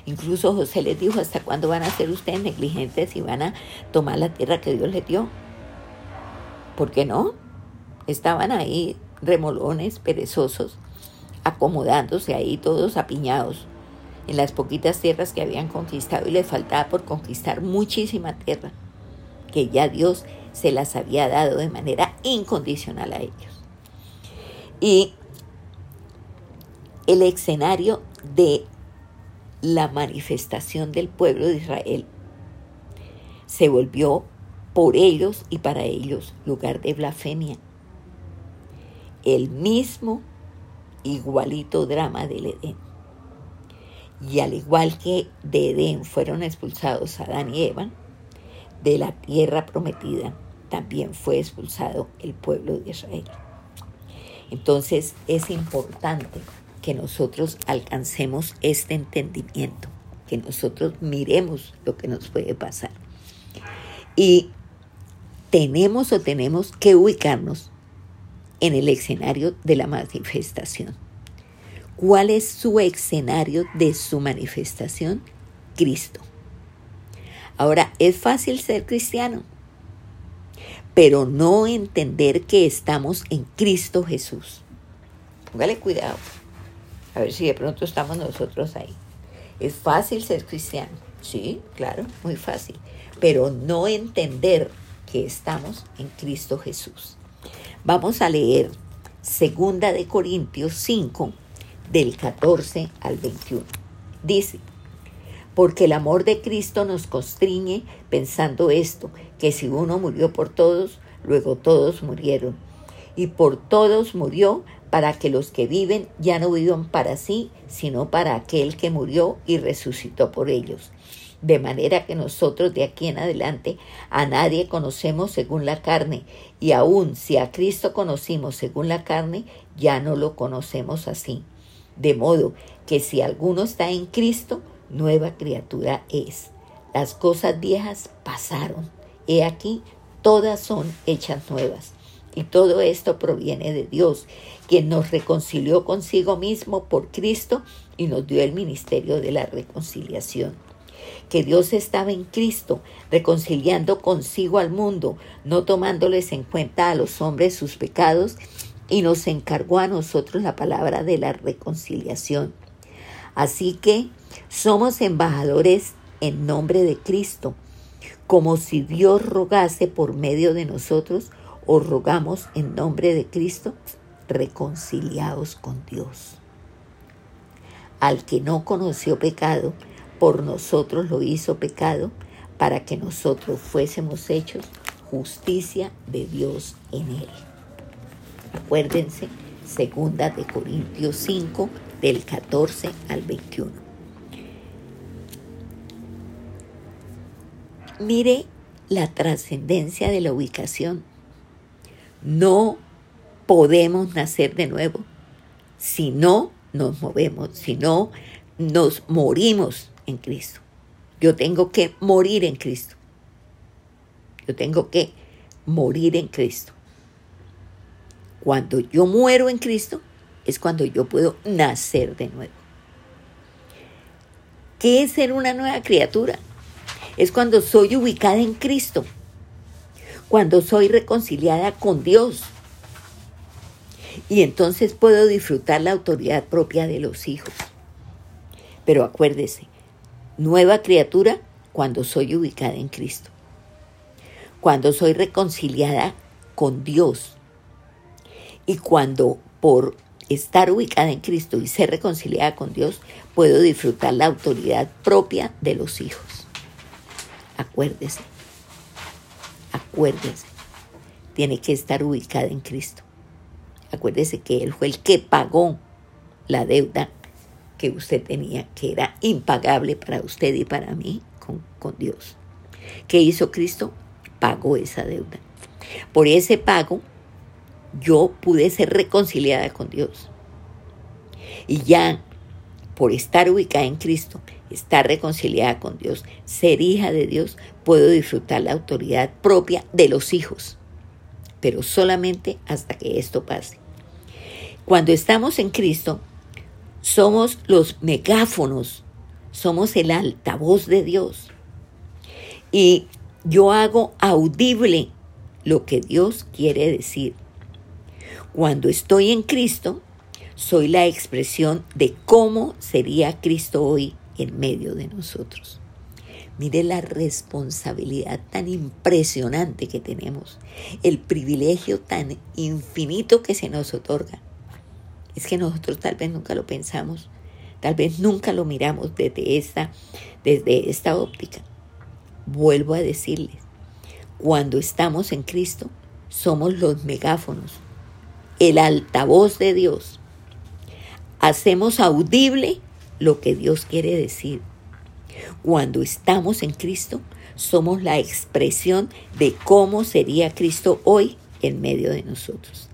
Incluso 0.06 0.54
José 0.54 0.82
les 0.82 0.98
dijo, 0.98 1.20
¿hasta 1.20 1.40
cuándo 1.40 1.68
van 1.68 1.82
a 1.82 1.90
ser 1.90 2.10
ustedes 2.10 2.42
negligentes 2.42 3.16
y 3.16 3.20
van 3.20 3.42
a 3.42 3.54
tomar 3.92 4.18
la 4.18 4.32
tierra 4.32 4.60
que 4.60 4.74
Dios 4.74 4.90
les 4.90 5.06
dio? 5.06 5.28
¿Por 6.76 6.90
qué 6.90 7.04
no? 7.04 7.34
Estaban 8.06 8.52
ahí 8.52 8.96
remolones, 9.20 9.98
perezosos, 9.98 10.78
acomodándose 11.44 12.34
ahí 12.34 12.56
todos 12.56 12.96
apiñados 12.96 13.66
en 14.26 14.36
las 14.36 14.52
poquitas 14.52 15.00
tierras 15.00 15.32
que 15.32 15.42
habían 15.42 15.68
conquistado 15.68 16.28
y 16.28 16.30
les 16.30 16.46
faltaba 16.46 16.88
por 16.88 17.04
conquistar 17.04 17.60
muchísima 17.60 18.34
tierra 18.34 18.70
que 19.52 19.68
ya 19.68 19.88
Dios 19.88 20.24
se 20.52 20.72
las 20.72 20.96
había 20.96 21.28
dado 21.28 21.58
de 21.58 21.68
manera 21.68 22.14
incondicional 22.22 23.12
a 23.12 23.18
ellos. 23.18 23.62
Y 24.80 25.14
el 27.06 27.22
escenario 27.22 28.02
de 28.34 28.64
la 29.62 29.88
manifestación 29.88 30.92
del 30.92 31.08
pueblo 31.08 31.46
de 31.46 31.56
Israel 31.56 32.06
se 33.46 33.68
volvió 33.68 34.24
por 34.72 34.96
ellos 34.96 35.44
y 35.50 35.58
para 35.58 35.82
ellos 35.82 36.34
lugar 36.46 36.80
de 36.80 36.94
blasfemia. 36.94 37.56
El 39.24 39.50
mismo 39.50 40.22
igualito 41.02 41.86
drama 41.86 42.26
del 42.26 42.46
Edén. 42.46 42.76
Y 44.20 44.40
al 44.40 44.54
igual 44.54 44.98
que 44.98 45.26
de 45.42 45.70
Edén 45.70 46.04
fueron 46.04 46.42
expulsados 46.42 47.18
Adán 47.20 47.54
y 47.54 47.64
Eva, 47.64 47.90
de 48.84 48.98
la 48.98 49.12
tierra 49.12 49.66
prometida 49.66 50.32
también 50.68 51.14
fue 51.14 51.38
expulsado 51.38 52.06
el 52.20 52.32
pueblo 52.32 52.78
de 52.78 52.90
Israel. 52.90 53.24
Entonces 54.50 55.14
es 55.26 55.50
importante 55.50 56.40
que 56.82 56.94
nosotros 56.94 57.58
alcancemos 57.66 58.54
este 58.62 58.94
entendimiento, 58.94 59.88
que 60.26 60.38
nosotros 60.38 60.94
miremos 61.00 61.74
lo 61.84 61.96
que 61.96 62.08
nos 62.08 62.28
puede 62.28 62.54
pasar. 62.54 62.90
Y 64.16 64.50
tenemos 65.50 66.12
o 66.12 66.20
tenemos 66.20 66.72
que 66.72 66.94
ubicarnos 66.94 67.70
en 68.60 68.74
el 68.74 68.88
escenario 68.88 69.54
de 69.64 69.76
la 69.76 69.86
manifestación. 69.86 70.94
¿Cuál 71.96 72.30
es 72.30 72.48
su 72.48 72.80
escenario 72.80 73.64
de 73.74 73.92
su 73.94 74.20
manifestación? 74.20 75.22
Cristo. 75.76 76.20
Ahora, 77.56 77.92
es 77.98 78.16
fácil 78.16 78.58
ser 78.58 78.86
cristiano, 78.86 79.42
pero 80.94 81.26
no 81.26 81.66
entender 81.66 82.42
que 82.42 82.64
estamos 82.64 83.24
en 83.28 83.44
Cristo 83.56 84.02
Jesús. 84.02 84.62
Póngale 85.52 85.76
cuidado. 85.76 86.16
A 87.14 87.20
ver 87.20 87.32
si 87.32 87.46
de 87.46 87.54
pronto 87.54 87.84
estamos 87.84 88.16
nosotros 88.16 88.76
ahí. 88.76 88.94
Es 89.58 89.74
fácil 89.74 90.22
ser 90.22 90.46
cristiano, 90.46 90.92
sí, 91.20 91.60
claro, 91.74 92.06
muy 92.22 92.36
fácil, 92.36 92.76
pero 93.20 93.50
no 93.50 93.86
entender 93.86 94.70
que 95.10 95.26
estamos 95.26 95.84
en 95.98 96.08
Cristo 96.08 96.58
Jesús. 96.58 97.16
Vamos 97.84 98.22
a 98.22 98.30
leer 98.30 98.70
Segunda 99.22 99.92
de 99.92 100.06
Corintios 100.06 100.74
5 100.74 101.32
del 101.90 102.16
14 102.16 102.88
al 103.00 103.16
21. 103.18 103.64
Dice, 104.22 104.60
porque 105.54 105.84
el 105.84 105.92
amor 105.92 106.24
de 106.24 106.40
Cristo 106.40 106.84
nos 106.84 107.06
constriñe 107.06 107.82
pensando 108.08 108.70
esto, 108.70 109.10
que 109.38 109.52
si 109.52 109.68
uno 109.68 109.98
murió 109.98 110.32
por 110.32 110.48
todos, 110.48 110.98
luego 111.24 111.56
todos 111.56 112.02
murieron. 112.02 112.56
Y 113.16 113.26
por 113.26 113.56
todos 113.56 114.14
murió 114.14 114.64
para 114.90 115.12
que 115.14 115.30
los 115.30 115.50
que 115.50 115.66
viven 115.66 116.08
ya 116.18 116.38
no 116.38 116.50
vivan 116.50 116.88
para 116.88 117.16
sí, 117.16 117.50
sino 117.68 118.10
para 118.10 118.34
aquel 118.34 118.76
que 118.76 118.90
murió 118.90 119.38
y 119.46 119.58
resucitó 119.58 120.32
por 120.32 120.50
ellos. 120.50 120.90
De 121.42 121.58
manera 121.58 122.04
que 122.04 122.14
nosotros 122.14 122.74
de 122.74 122.84
aquí 122.84 123.08
en 123.08 123.18
adelante 123.18 123.78
a 124.10 124.26
nadie 124.26 124.68
conocemos 124.68 125.30
según 125.30 125.64
la 125.64 125.80
carne, 125.80 126.24
y 126.58 126.72
aun 126.72 127.16
si 127.16 127.38
a 127.38 127.50
Cristo 127.50 127.94
conocimos 127.94 128.56
según 128.56 128.88
la 128.88 129.04
carne, 129.04 129.44
ya 129.76 130.00
no 130.00 130.16
lo 130.16 130.36
conocemos 130.36 131.08
así. 131.08 131.42
De 131.96 132.14
modo 132.14 132.52
que 132.86 133.00
si 133.00 133.22
alguno 133.22 133.62
está 133.62 133.90
en 133.90 134.06
Cristo, 134.06 134.60
nueva 134.90 135.36
criatura 135.36 136.04
es. 136.10 136.50
Las 136.92 137.14
cosas 137.14 137.60
viejas 137.60 138.10
pasaron. 138.24 138.90
He 139.26 139.44
aquí, 139.44 139.82
todas 140.22 140.60
son 140.60 140.92
hechas 141.06 141.50
nuevas. 141.50 141.92
Y 142.34 142.44
todo 142.44 142.80
esto 142.80 143.18
proviene 143.18 143.72
de 143.72 143.86
Dios, 143.86 144.26
quien 144.68 144.88
nos 144.88 145.10
reconcilió 145.10 145.84
consigo 145.84 146.36
mismo 146.36 146.84
por 146.84 147.08
Cristo 147.08 147.62
y 147.96 148.06
nos 148.06 148.26
dio 148.26 148.42
el 148.42 148.52
ministerio 148.52 149.20
de 149.20 149.32
la 149.32 149.46
reconciliación. 149.46 150.54
Que 151.28 151.42
Dios 151.42 151.72
estaba 151.72 152.12
en 152.12 152.24
Cristo, 152.24 152.80
reconciliando 153.10 154.00
consigo 154.00 154.58
al 154.58 154.70
mundo, 154.70 155.16
no 155.44 155.64
tomándoles 155.64 156.32
en 156.32 156.44
cuenta 156.44 156.90
a 156.90 156.94
los 156.94 157.20
hombres 157.20 157.54
sus 157.54 157.76
pecados, 157.76 158.36
y 158.88 159.02
nos 159.02 159.26
encargó 159.28 159.78
a 159.78 159.88
nosotros 159.88 160.42
la 160.42 160.56
palabra 160.56 161.02
de 161.04 161.16
la 161.18 161.32
reconciliación. 161.32 162.52
Así 163.34 163.74
que 163.74 164.08
somos 164.48 165.00
embajadores 165.00 165.92
en 166.20 166.46
nombre 166.46 166.82
de 166.82 166.96
Cristo, 166.96 167.54
como 168.26 168.56
si 168.56 168.82
Dios 168.82 169.24
rogase 169.24 169.86
por 169.86 170.14
medio 170.14 170.54
de 170.54 170.64
nosotros 170.64 171.30
os 171.72 171.86
rogamos 171.86 172.48
en 172.56 172.74
nombre 172.74 173.14
de 173.14 173.26
Cristo, 173.26 173.74
reconciliados 174.26 175.54
con 175.54 175.86
Dios. 175.88 176.32
Al 178.00 178.24
que 178.24 178.40
no 178.40 178.64
conoció 178.64 179.20
pecado, 179.20 179.72
por 180.18 180.42
nosotros 180.42 181.08
lo 181.10 181.22
hizo 181.22 181.58
pecado, 181.58 182.10
para 182.58 182.84
que 182.84 182.96
nosotros 182.96 183.60
fuésemos 183.60 184.30
hechos 184.30 184.64
justicia 185.12 185.92
de 186.08 186.26
Dios 186.26 186.74
en 186.90 187.08
él. 187.08 187.28
Acuérdense, 188.52 189.28
segunda 189.64 190.30
de 190.30 190.44
Corintios 190.48 191.14
5, 191.18 191.70
del 192.00 192.24
14 192.24 192.90
al 193.08 193.22
21. 193.22 193.70
Mire 198.00 198.46
la 198.88 199.06
trascendencia 199.06 200.10
de 200.10 200.20
la 200.20 200.32
ubicación 200.32 201.04
no 202.22 202.78
podemos 203.46 204.14
nacer 204.14 204.54
de 204.54 204.66
nuevo 204.66 205.00
si 205.78 206.10
no 206.10 206.52
nos 206.72 207.00
movemos, 207.00 207.50
si 207.52 207.76
no 207.76 208.10
nos 208.58 209.02
morimos 209.08 209.90
en 210.06 210.18
Cristo. 210.18 210.60
Yo 211.20 211.34
tengo 211.36 211.70
que 211.70 211.94
morir 212.00 212.44
en 212.44 212.56
Cristo. 212.56 212.96
Yo 214.46 214.54
tengo 214.54 214.90
que 214.90 215.12
morir 215.66 216.16
en 216.16 216.28
Cristo. 216.28 216.72
Cuando 218.40 218.80
yo 218.80 219.06
muero 219.06 219.48
en 219.48 219.58
Cristo 219.58 220.00
es 220.46 220.58
cuando 220.58 220.84
yo 220.84 221.06
puedo 221.06 221.36
nacer 221.44 222.16
de 222.16 222.28
nuevo. 222.28 222.52
¿Qué 224.78 225.02
es 225.02 225.12
ser 225.12 225.32
una 225.32 225.52
nueva 225.52 225.82
criatura? 225.82 226.38
Es 227.16 227.32
cuando 227.32 227.60
soy 227.60 227.96
ubicada 227.96 228.36
en 228.36 228.54
Cristo, 228.54 229.04
cuando 230.30 230.62
soy 230.62 230.86
reconciliada 230.86 231.72
con 231.72 232.04
Dios. 232.04 232.44
Y 234.28 234.42
entonces 234.42 234.94
puedo 234.94 235.26
disfrutar 235.26 235.80
la 235.80 235.90
autoridad 235.90 236.44
propia 236.44 236.86
de 236.86 237.00
los 237.00 237.26
hijos. 237.26 237.52
Pero 238.86 239.02
acuérdese, 239.02 239.66
nueva 240.38 240.82
criatura 240.82 241.40
cuando 241.72 242.04
soy 242.04 242.36
ubicada 242.36 242.74
en 242.74 242.88
Cristo. 242.88 243.28
Cuando 244.60 244.92
soy 244.92 245.14
reconciliada 245.14 246.14
con 246.54 246.84
Dios. 246.84 247.36
Y 248.66 248.76
cuando 248.76 249.38
por 249.60 249.96
estar 250.28 250.70
ubicada 250.70 251.10
en 251.10 251.20
Cristo 251.20 251.56
y 251.56 251.66
ser 251.66 251.90
reconciliada 251.90 252.54
con 252.54 252.72
Dios, 252.72 253.00
puedo 253.34 253.60
disfrutar 253.60 254.14
la 254.14 254.26
autoridad 254.26 254.88
propia 255.02 255.52
de 255.60 255.74
los 255.74 256.00
hijos. 256.00 256.46
Acuérdese, 257.56 258.20
acuérdese, 259.72 260.46
tiene 261.34 261.58
que 261.58 261.72
estar 261.72 262.02
ubicada 262.02 262.46
en 262.46 262.60
Cristo. 262.60 263.02
Acuérdese 263.92 264.40
que 264.40 264.62
Él 264.62 264.72
fue 264.72 264.88
el 264.88 264.98
que 264.98 265.18
pagó 265.18 265.78
la 266.48 266.64
deuda 266.64 267.10
que 267.78 267.90
usted 267.90 268.22
tenía, 268.22 268.68
que 268.74 268.92
era 268.92 269.16
impagable 269.20 269.96
para 269.96 270.20
usted 270.20 270.54
y 270.54 270.64
para 270.64 270.94
mí 270.94 271.22
con, 271.38 271.62
con 271.78 271.94
Dios. 271.98 272.36
¿Qué 273.08 273.20
hizo 273.20 273.50
Cristo? 273.50 273.92
Pagó 274.38 274.76
esa 274.76 275.04
deuda. 275.04 275.38
Por 276.12 276.28
ese 276.28 276.58
pago 276.58 277.00
yo 278.00 278.32
pude 278.40 278.70
ser 278.70 278.90
reconciliada 278.90 279.70
con 279.70 279.90
Dios. 279.90 280.28
Y 281.66 281.82
ya 281.82 282.22
por 282.94 283.12
estar 283.12 283.50
ubicada 283.50 283.84
en 283.84 283.96
Cristo, 283.96 284.40
estar 284.70 285.06
reconciliada 285.06 285.78
con 285.80 285.98
Dios, 285.98 286.24
ser 286.44 286.80
hija 286.80 287.12
de 287.12 287.26
Dios, 287.26 287.56
puedo 287.84 288.08
disfrutar 288.08 288.62
la 288.62 288.72
autoridad 288.72 289.30
propia 289.42 289.84
de 289.92 290.08
los 290.08 290.32
hijos, 290.32 290.78
pero 291.60 291.82
solamente 291.82 292.58
hasta 292.66 292.96
que 292.96 293.18
esto 293.18 293.44
pase. 293.44 293.78
Cuando 294.84 295.12
estamos 295.12 295.58
en 295.58 295.70
Cristo, 295.70 296.20
somos 297.00 297.58
los 297.66 297.96
megáfonos, 298.00 299.04
somos 299.52 299.96
el 299.96 300.10
altavoz 300.10 300.86
de 300.86 301.02
Dios. 301.02 301.48
Y 302.72 303.06
yo 303.44 303.72
hago 303.72 304.14
audible 304.18 305.08
lo 305.64 305.84
que 305.84 306.00
Dios 306.00 306.46
quiere 306.52 306.90
decir. 306.90 307.34
Cuando 308.52 308.88
estoy 308.88 309.30
en 309.30 309.42
Cristo, 309.42 310.02
soy 310.54 310.88
la 310.88 311.06
expresión 311.06 311.84
de 311.94 312.14
cómo 312.26 312.74
sería 312.80 313.40
Cristo 313.40 313.84
hoy 313.84 314.14
en 314.42 314.58
medio 314.58 314.94
de 314.94 315.08
nosotros. 315.08 315.80
Mire 316.58 316.82
la 316.82 317.00
responsabilidad 317.00 318.40
tan 318.50 318.68
impresionante 318.68 319.86
que 319.86 320.00
tenemos, 320.00 320.58
el 321.02 321.18
privilegio 321.18 322.00
tan 322.00 322.36
infinito 322.54 323.42
que 323.42 323.54
se 323.54 323.70
nos 323.70 323.94
otorga. 323.94 324.40
Es 325.34 325.46
que 325.46 325.56
nosotros 325.56 325.98
tal 325.98 326.16
vez 326.16 326.30
nunca 326.30 326.54
lo 326.54 326.66
pensamos, 326.66 327.30
tal 327.80 327.94
vez 327.94 328.18
nunca 328.18 328.52
lo 328.52 328.64
miramos 328.64 329.14
desde 329.14 329.56
esta, 329.56 329.90
desde 330.44 330.90
esta 330.90 331.16
óptica. 331.16 331.62
Vuelvo 332.46 332.94
a 332.94 332.98
decirles, 332.98 333.56
cuando 334.38 334.78
estamos 334.78 335.32
en 335.32 335.42
Cristo, 335.42 335.88
somos 336.28 336.74
los 336.74 337.04
megáfonos, 337.04 337.74
el 338.58 338.78
altavoz 338.78 339.58
de 339.58 339.72
Dios. 339.72 340.20
Hacemos 341.38 342.00
audible 342.00 342.80
lo 343.20 343.40
que 343.40 343.54
Dios 343.54 343.86
quiere 343.86 344.16
decir. 344.16 344.60
Cuando 345.62 346.02
estamos 346.02 346.64
en 346.64 346.72
Cristo, 346.72 347.20
somos 347.54 348.02
la 348.02 348.18
expresión 348.18 349.08
de 349.38 349.54
cómo 349.64 350.02
sería 350.02 350.52
Cristo 350.52 351.00
hoy 351.04 351.36
en 351.62 351.80
medio 351.80 352.10
de 352.10 352.24
nosotros. 352.24 352.88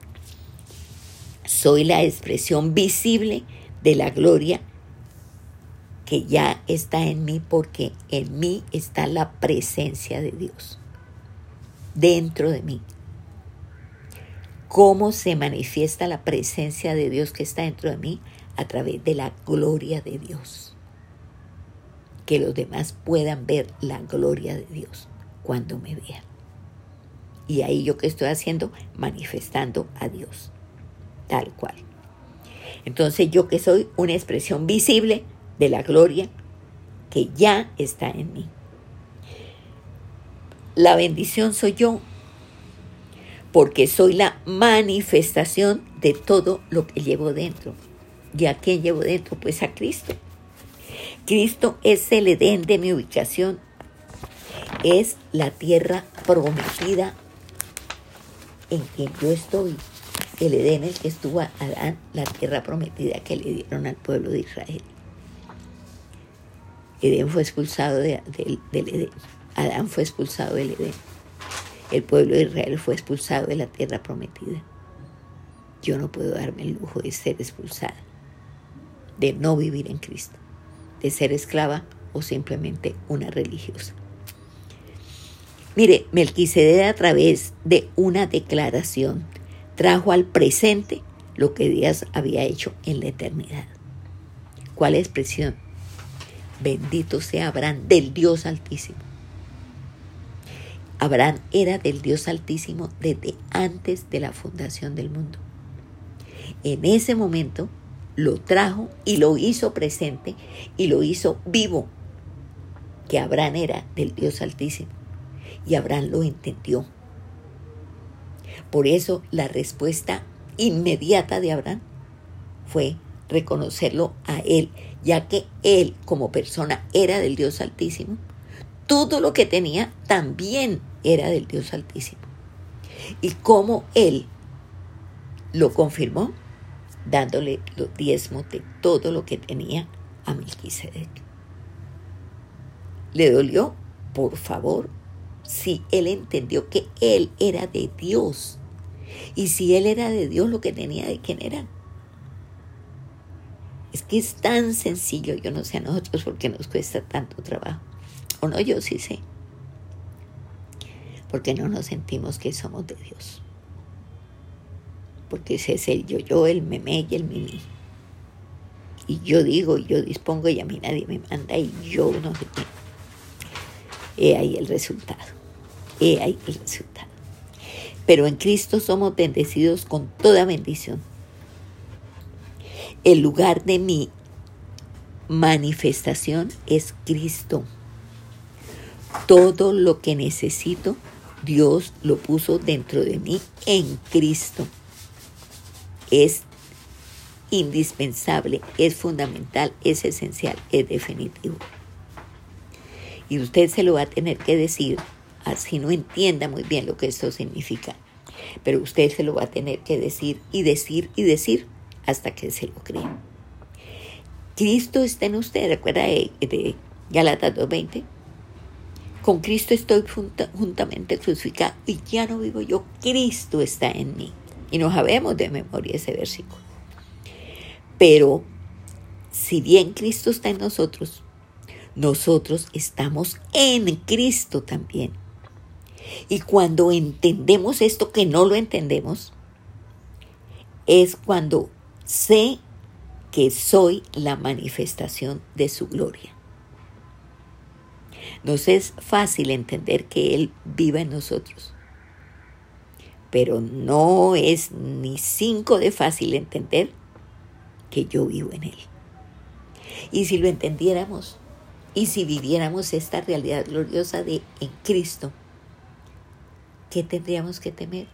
Soy 1.46 1.84
la 1.84 2.02
expresión 2.02 2.74
visible 2.74 3.44
de 3.82 3.94
la 3.94 4.10
gloria 4.10 4.60
que 6.04 6.24
ya 6.24 6.62
está 6.68 7.02
en 7.06 7.24
mí 7.24 7.40
porque 7.40 7.92
en 8.10 8.38
mí 8.38 8.62
está 8.72 9.06
la 9.06 9.32
presencia 9.32 10.20
de 10.20 10.32
Dios. 10.32 10.78
Dentro 11.94 12.50
de 12.50 12.62
mí 12.62 12.82
cómo 14.76 15.10
se 15.10 15.36
manifiesta 15.36 16.06
la 16.06 16.22
presencia 16.22 16.94
de 16.94 17.08
Dios 17.08 17.32
que 17.32 17.42
está 17.42 17.62
dentro 17.62 17.88
de 17.88 17.96
mí 17.96 18.20
a 18.56 18.66
través 18.66 19.02
de 19.04 19.14
la 19.14 19.32
gloria 19.46 20.00
de 20.00 20.18
Dios. 20.18 20.74
Que 22.24 22.38
los 22.38 22.54
demás 22.54 22.96
puedan 23.04 23.46
ver 23.46 23.68
la 23.80 24.00
gloria 24.00 24.54
de 24.54 24.66
Dios 24.66 25.08
cuando 25.42 25.78
me 25.78 25.94
vean. 25.94 26.24
Y 27.48 27.62
ahí 27.62 27.84
yo 27.84 27.96
que 27.96 28.06
estoy 28.08 28.28
haciendo, 28.28 28.72
manifestando 28.96 29.86
a 30.00 30.08
Dios, 30.08 30.50
tal 31.28 31.52
cual. 31.52 31.76
Entonces 32.84 33.30
yo 33.30 33.48
que 33.48 33.58
soy 33.58 33.88
una 33.96 34.14
expresión 34.14 34.66
visible 34.66 35.24
de 35.58 35.68
la 35.68 35.82
gloria 35.82 36.28
que 37.10 37.30
ya 37.34 37.70
está 37.78 38.10
en 38.10 38.32
mí. 38.32 38.48
La 40.74 40.96
bendición 40.96 41.54
soy 41.54 41.74
yo 41.74 42.00
porque 43.52 43.86
soy 43.86 44.12
la 44.12 44.38
manifestación 44.44 45.82
de 46.00 46.12
todo 46.12 46.60
lo 46.68 46.86
que 46.86 47.00
llevo 47.00 47.32
dentro. 47.32 47.74
¿Y 48.36 48.46
a 48.46 48.58
quién 48.58 48.82
llevo 48.82 49.00
dentro? 49.00 49.36
Pues 49.38 49.62
a 49.62 49.74
Cristo. 49.74 50.14
Cristo 51.26 51.78
es 51.82 52.10
el 52.12 52.28
Edén 52.28 52.62
de 52.62 52.78
mi 52.78 52.92
ubicación. 52.92 53.58
Es 54.84 55.16
la 55.32 55.50
tierra 55.50 56.04
prometida 56.26 57.14
en 58.70 58.82
que 58.96 59.08
yo 59.20 59.30
estoy. 59.30 59.76
El 60.40 60.54
Edén, 60.54 60.84
el 60.84 60.94
que 60.94 61.08
estuvo 61.08 61.40
a 61.40 61.50
Adán, 61.60 61.98
la 62.12 62.24
tierra 62.24 62.62
prometida 62.62 63.20
que 63.20 63.36
le 63.36 63.54
dieron 63.54 63.86
al 63.86 63.96
pueblo 63.96 64.30
de 64.30 64.40
Israel. 64.40 64.82
Edén 67.00 67.28
fue 67.28 67.42
expulsado 67.42 67.98
del 67.98 68.20
Edén. 68.72 69.10
Adán 69.54 69.88
fue 69.88 70.02
expulsado 70.02 70.56
del 70.56 70.72
Edén 70.72 70.92
el 71.92 72.02
pueblo 72.02 72.34
de 72.34 72.42
Israel 72.42 72.78
fue 72.78 72.94
expulsado 72.94 73.46
de 73.46 73.56
la 73.56 73.66
tierra 73.66 74.02
prometida. 74.02 74.62
Yo 75.82 75.98
no 75.98 76.10
puedo 76.10 76.34
darme 76.34 76.62
el 76.62 76.72
lujo 76.80 77.00
de 77.00 77.12
ser 77.12 77.36
expulsada, 77.38 77.94
de 79.18 79.32
no 79.32 79.56
vivir 79.56 79.90
en 79.90 79.98
Cristo, 79.98 80.36
de 81.02 81.10
ser 81.10 81.32
esclava 81.32 81.84
o 82.12 82.22
simplemente 82.22 82.94
una 83.08 83.30
religiosa. 83.30 83.94
Mire, 85.74 86.06
Melquisedec 86.12 86.88
a 86.88 86.94
través 86.94 87.52
de 87.64 87.88
una 87.96 88.26
declaración 88.26 89.24
trajo 89.74 90.12
al 90.12 90.24
presente 90.24 91.02
lo 91.36 91.52
que 91.52 91.68
Dios 91.68 92.06
había 92.12 92.44
hecho 92.44 92.72
en 92.84 93.00
la 93.00 93.08
eternidad. 93.08 93.66
¿Cuál 94.74 94.94
expresión? 94.94 95.54
Bendito 96.62 97.20
sea 97.20 97.48
Abraham 97.48 97.88
del 97.88 98.14
Dios 98.14 98.46
Altísimo 98.46 99.06
Abraham 100.98 101.38
era 101.52 101.78
del 101.78 102.00
Dios 102.00 102.26
Altísimo 102.26 102.88
desde 103.00 103.34
antes 103.50 104.08
de 104.08 104.20
la 104.20 104.32
fundación 104.32 104.94
del 104.94 105.10
mundo. 105.10 105.38
En 106.64 106.84
ese 106.84 107.14
momento 107.14 107.68
lo 108.16 108.40
trajo 108.40 108.88
y 109.04 109.18
lo 109.18 109.36
hizo 109.36 109.74
presente 109.74 110.34
y 110.76 110.88
lo 110.88 111.02
hizo 111.02 111.38
vivo, 111.44 111.86
que 113.08 113.18
Abraham 113.18 113.56
era 113.56 113.86
del 113.94 114.14
Dios 114.14 114.42
Altísimo. 114.42 114.90
Y 115.66 115.74
Abraham 115.74 116.06
lo 116.10 116.22
entendió. 116.22 116.86
Por 118.70 118.86
eso 118.86 119.22
la 119.30 119.48
respuesta 119.48 120.22
inmediata 120.56 121.40
de 121.40 121.52
Abraham 121.52 121.80
fue 122.66 122.96
reconocerlo 123.28 124.12
a 124.26 124.38
él, 124.38 124.70
ya 125.04 125.28
que 125.28 125.44
él 125.62 125.94
como 126.04 126.32
persona 126.32 126.84
era 126.92 127.18
del 127.18 127.36
Dios 127.36 127.60
Altísimo 127.60 128.16
todo 128.86 129.20
lo 129.20 129.32
que 129.32 129.46
tenía 129.46 129.92
también 130.06 130.80
era 131.04 131.28
del 131.28 131.46
Dios 131.46 131.72
Altísimo. 131.72 132.20
Y 133.20 133.30
cómo 133.30 133.84
Él 133.94 134.26
lo 135.52 135.72
confirmó, 135.72 136.32
dándole 137.10 137.60
los 137.76 137.92
diezmos 137.94 138.48
de 138.50 138.62
todo 138.82 139.10
lo 139.12 139.24
que 139.24 139.38
tenía 139.38 139.88
a 140.24 140.34
Melquisedec. 140.34 141.08
¿Le 143.14 143.30
dolió? 143.30 143.74
Por 144.12 144.36
favor, 144.36 144.90
si 145.42 145.82
Él 145.90 146.06
entendió 146.06 146.68
que 146.68 146.86
Él 147.00 147.30
era 147.38 147.66
de 147.66 147.90
Dios. 147.96 148.58
Y 149.34 149.48
si 149.48 149.76
Él 149.76 149.86
era 149.86 150.10
de 150.10 150.28
Dios, 150.28 150.50
lo 150.50 150.60
que 150.60 150.72
tenía 150.72 151.06
de 151.06 151.20
quién 151.20 151.38
era. 151.40 151.66
Es 153.92 154.02
que 154.02 154.18
es 154.18 154.34
tan 154.34 154.74
sencillo, 154.74 155.34
yo 155.36 155.50
no 155.50 155.64
sé 155.64 155.78
a 155.78 155.80
nosotros 155.80 156.24
por 156.24 156.36
qué 156.36 156.48
nos 156.48 156.68
cuesta 156.68 157.00
tanto 157.00 157.42
trabajo. 157.42 157.80
O 158.40 158.48
no, 158.48 158.60
yo 158.60 158.80
sí 158.80 158.98
sé. 158.98 159.20
Porque 161.30 161.54
no 161.54 161.68
nos 161.68 161.86
sentimos 161.86 162.38
que 162.38 162.52
somos 162.52 162.86
de 162.86 162.96
Dios. 162.96 163.42
Porque 165.28 165.56
ese 165.56 165.74
es 165.74 165.88
el 165.88 166.06
yo-yo, 166.06 166.46
el 166.46 166.62
meme 166.62 167.06
y 167.08 167.14
el 167.14 167.24
mimi. 167.24 167.60
Y 169.08 169.20
yo 169.22 169.44
digo, 169.44 169.78
yo 169.78 170.02
dispongo, 170.02 170.48
y 170.48 170.60
a 170.60 170.64
mí 170.64 170.80
nadie 170.82 171.06
me 171.06 171.20
manda, 171.30 171.56
y 171.56 171.72
yo 171.84 172.12
no 172.22 172.34
sé 172.34 172.46
qué. 172.54 172.62
He 174.16 174.36
ahí 174.36 174.56
el 174.56 174.66
resultado. 174.66 175.20
He 176.00 176.20
ahí 176.20 176.38
el 176.46 176.54
resultado. 176.54 177.08
Pero 178.06 178.26
en 178.26 178.36
Cristo 178.36 178.80
somos 178.80 179.14
bendecidos 179.14 179.84
con 179.84 180.08
toda 180.08 180.44
bendición. 180.44 181.02
El 183.04 183.20
lugar 183.20 183.64
de 183.64 183.78
mi 183.78 184.10
manifestación 185.28 186.48
es 186.66 186.94
Cristo. 187.04 187.64
Todo 189.26 189.72
lo 189.72 190.00
que 190.00 190.16
necesito, 190.16 190.96
Dios 191.44 191.92
lo 192.02 192.16
puso 192.16 192.58
dentro 192.58 193.04
de 193.04 193.18
mí 193.18 193.40
en 193.66 193.98
Cristo. 194.10 194.66
Es 196.10 196.42
indispensable, 197.50 198.60
es 198.78 198.94
fundamental, 198.96 199.72
es 199.84 200.04
esencial, 200.04 200.56
es 200.72 200.88
definitivo. 200.88 201.56
Y 203.28 203.38
usted 203.38 203.68
se 203.68 203.82
lo 203.82 203.94
va 203.94 204.02
a 204.02 204.06
tener 204.06 204.38
que 204.38 204.56
decir, 204.56 204.98
así 205.44 205.78
no 205.78 205.90
entienda 205.90 206.48
muy 206.48 206.62
bien 206.62 206.86
lo 206.86 206.96
que 206.96 207.06
esto 207.06 207.30
significa. 207.32 207.96
Pero 208.62 208.80
usted 208.80 209.10
se 209.10 209.22
lo 209.22 209.34
va 209.34 209.44
a 209.44 209.50
tener 209.50 209.80
que 209.80 209.98
decir 209.98 210.40
y 210.52 210.62
decir 210.62 211.10
y 211.16 211.22
decir 211.22 211.66
hasta 212.06 212.34
que 212.34 212.50
se 212.50 212.66
lo 212.68 212.74
crea. 212.74 213.18
Cristo 214.56 215.02
está 215.02 215.26
en 215.26 215.34
usted, 215.34 215.68
recuerda 215.68 216.02
de, 216.02 216.30
de 216.40 216.74
Galatas 217.10 217.54
2.20. 217.54 218.04
Con 219.22 219.40
Cristo 219.40 219.74
estoy 219.74 220.04
juntamente 220.54 221.18
crucificado 221.18 221.74
y 221.84 221.98
ya 222.08 222.26
no 222.26 222.38
vivo 222.38 222.60
yo, 222.60 222.84
Cristo 223.00 223.60
está 223.60 223.90
en 223.90 224.16
mí. 224.16 224.32
Y 224.70 224.78
no 224.78 224.92
sabemos 224.92 225.36
de 225.36 225.48
memoria 225.48 225.96
ese 225.96 226.12
versículo. 226.12 226.60
Pero 227.98 228.44
si 229.30 229.60
bien 229.60 229.92
Cristo 229.92 230.30
está 230.30 230.48
en 230.48 230.58
nosotros, 230.58 231.22
nosotros 231.94 232.68
estamos 232.72 233.40
en 233.52 233.96
Cristo 233.96 234.62
también. 234.62 235.12
Y 236.28 236.40
cuando 236.40 236.92
entendemos 236.92 237.80
esto 237.80 238.12
que 238.12 238.26
no 238.26 238.44
lo 238.44 238.54
entendemos, 238.54 239.32
es 240.86 241.16
cuando 241.16 241.70
sé 242.04 242.58
que 243.32 243.50
soy 243.50 244.02
la 244.14 244.36
manifestación 244.36 245.42
de 245.54 245.68
su 245.68 245.88
gloria. 245.88 246.34
Nos 248.44 248.68
es 248.68 248.94
fácil 248.98 249.50
entender 249.50 250.06
que 250.06 250.34
Él 250.34 250.52
viva 250.64 251.00
en 251.00 251.10
nosotros, 251.10 251.74
pero 253.36 253.60
no 253.60 254.34
es 254.34 254.72
ni 254.72 255.18
cinco 255.18 255.78
de 255.78 255.90
fácil 255.90 256.32
entender 256.32 256.88
que 257.90 258.06
yo 258.06 258.24
vivo 258.24 258.48
en 258.50 258.62
Él. 258.62 258.78
Y 260.10 260.24
si 260.24 260.38
lo 260.38 260.48
entendiéramos 260.48 261.36
y 261.92 262.06
si 262.06 262.24
viviéramos 262.24 262.94
esta 262.94 263.20
realidad 263.20 263.66
gloriosa 263.66 264.22
de 264.22 264.40
en 264.60 264.70
Cristo, 264.82 265.32
¿qué 266.88 267.02
tendríamos 267.02 267.60
que 267.60 267.72
temer? 267.72 268.06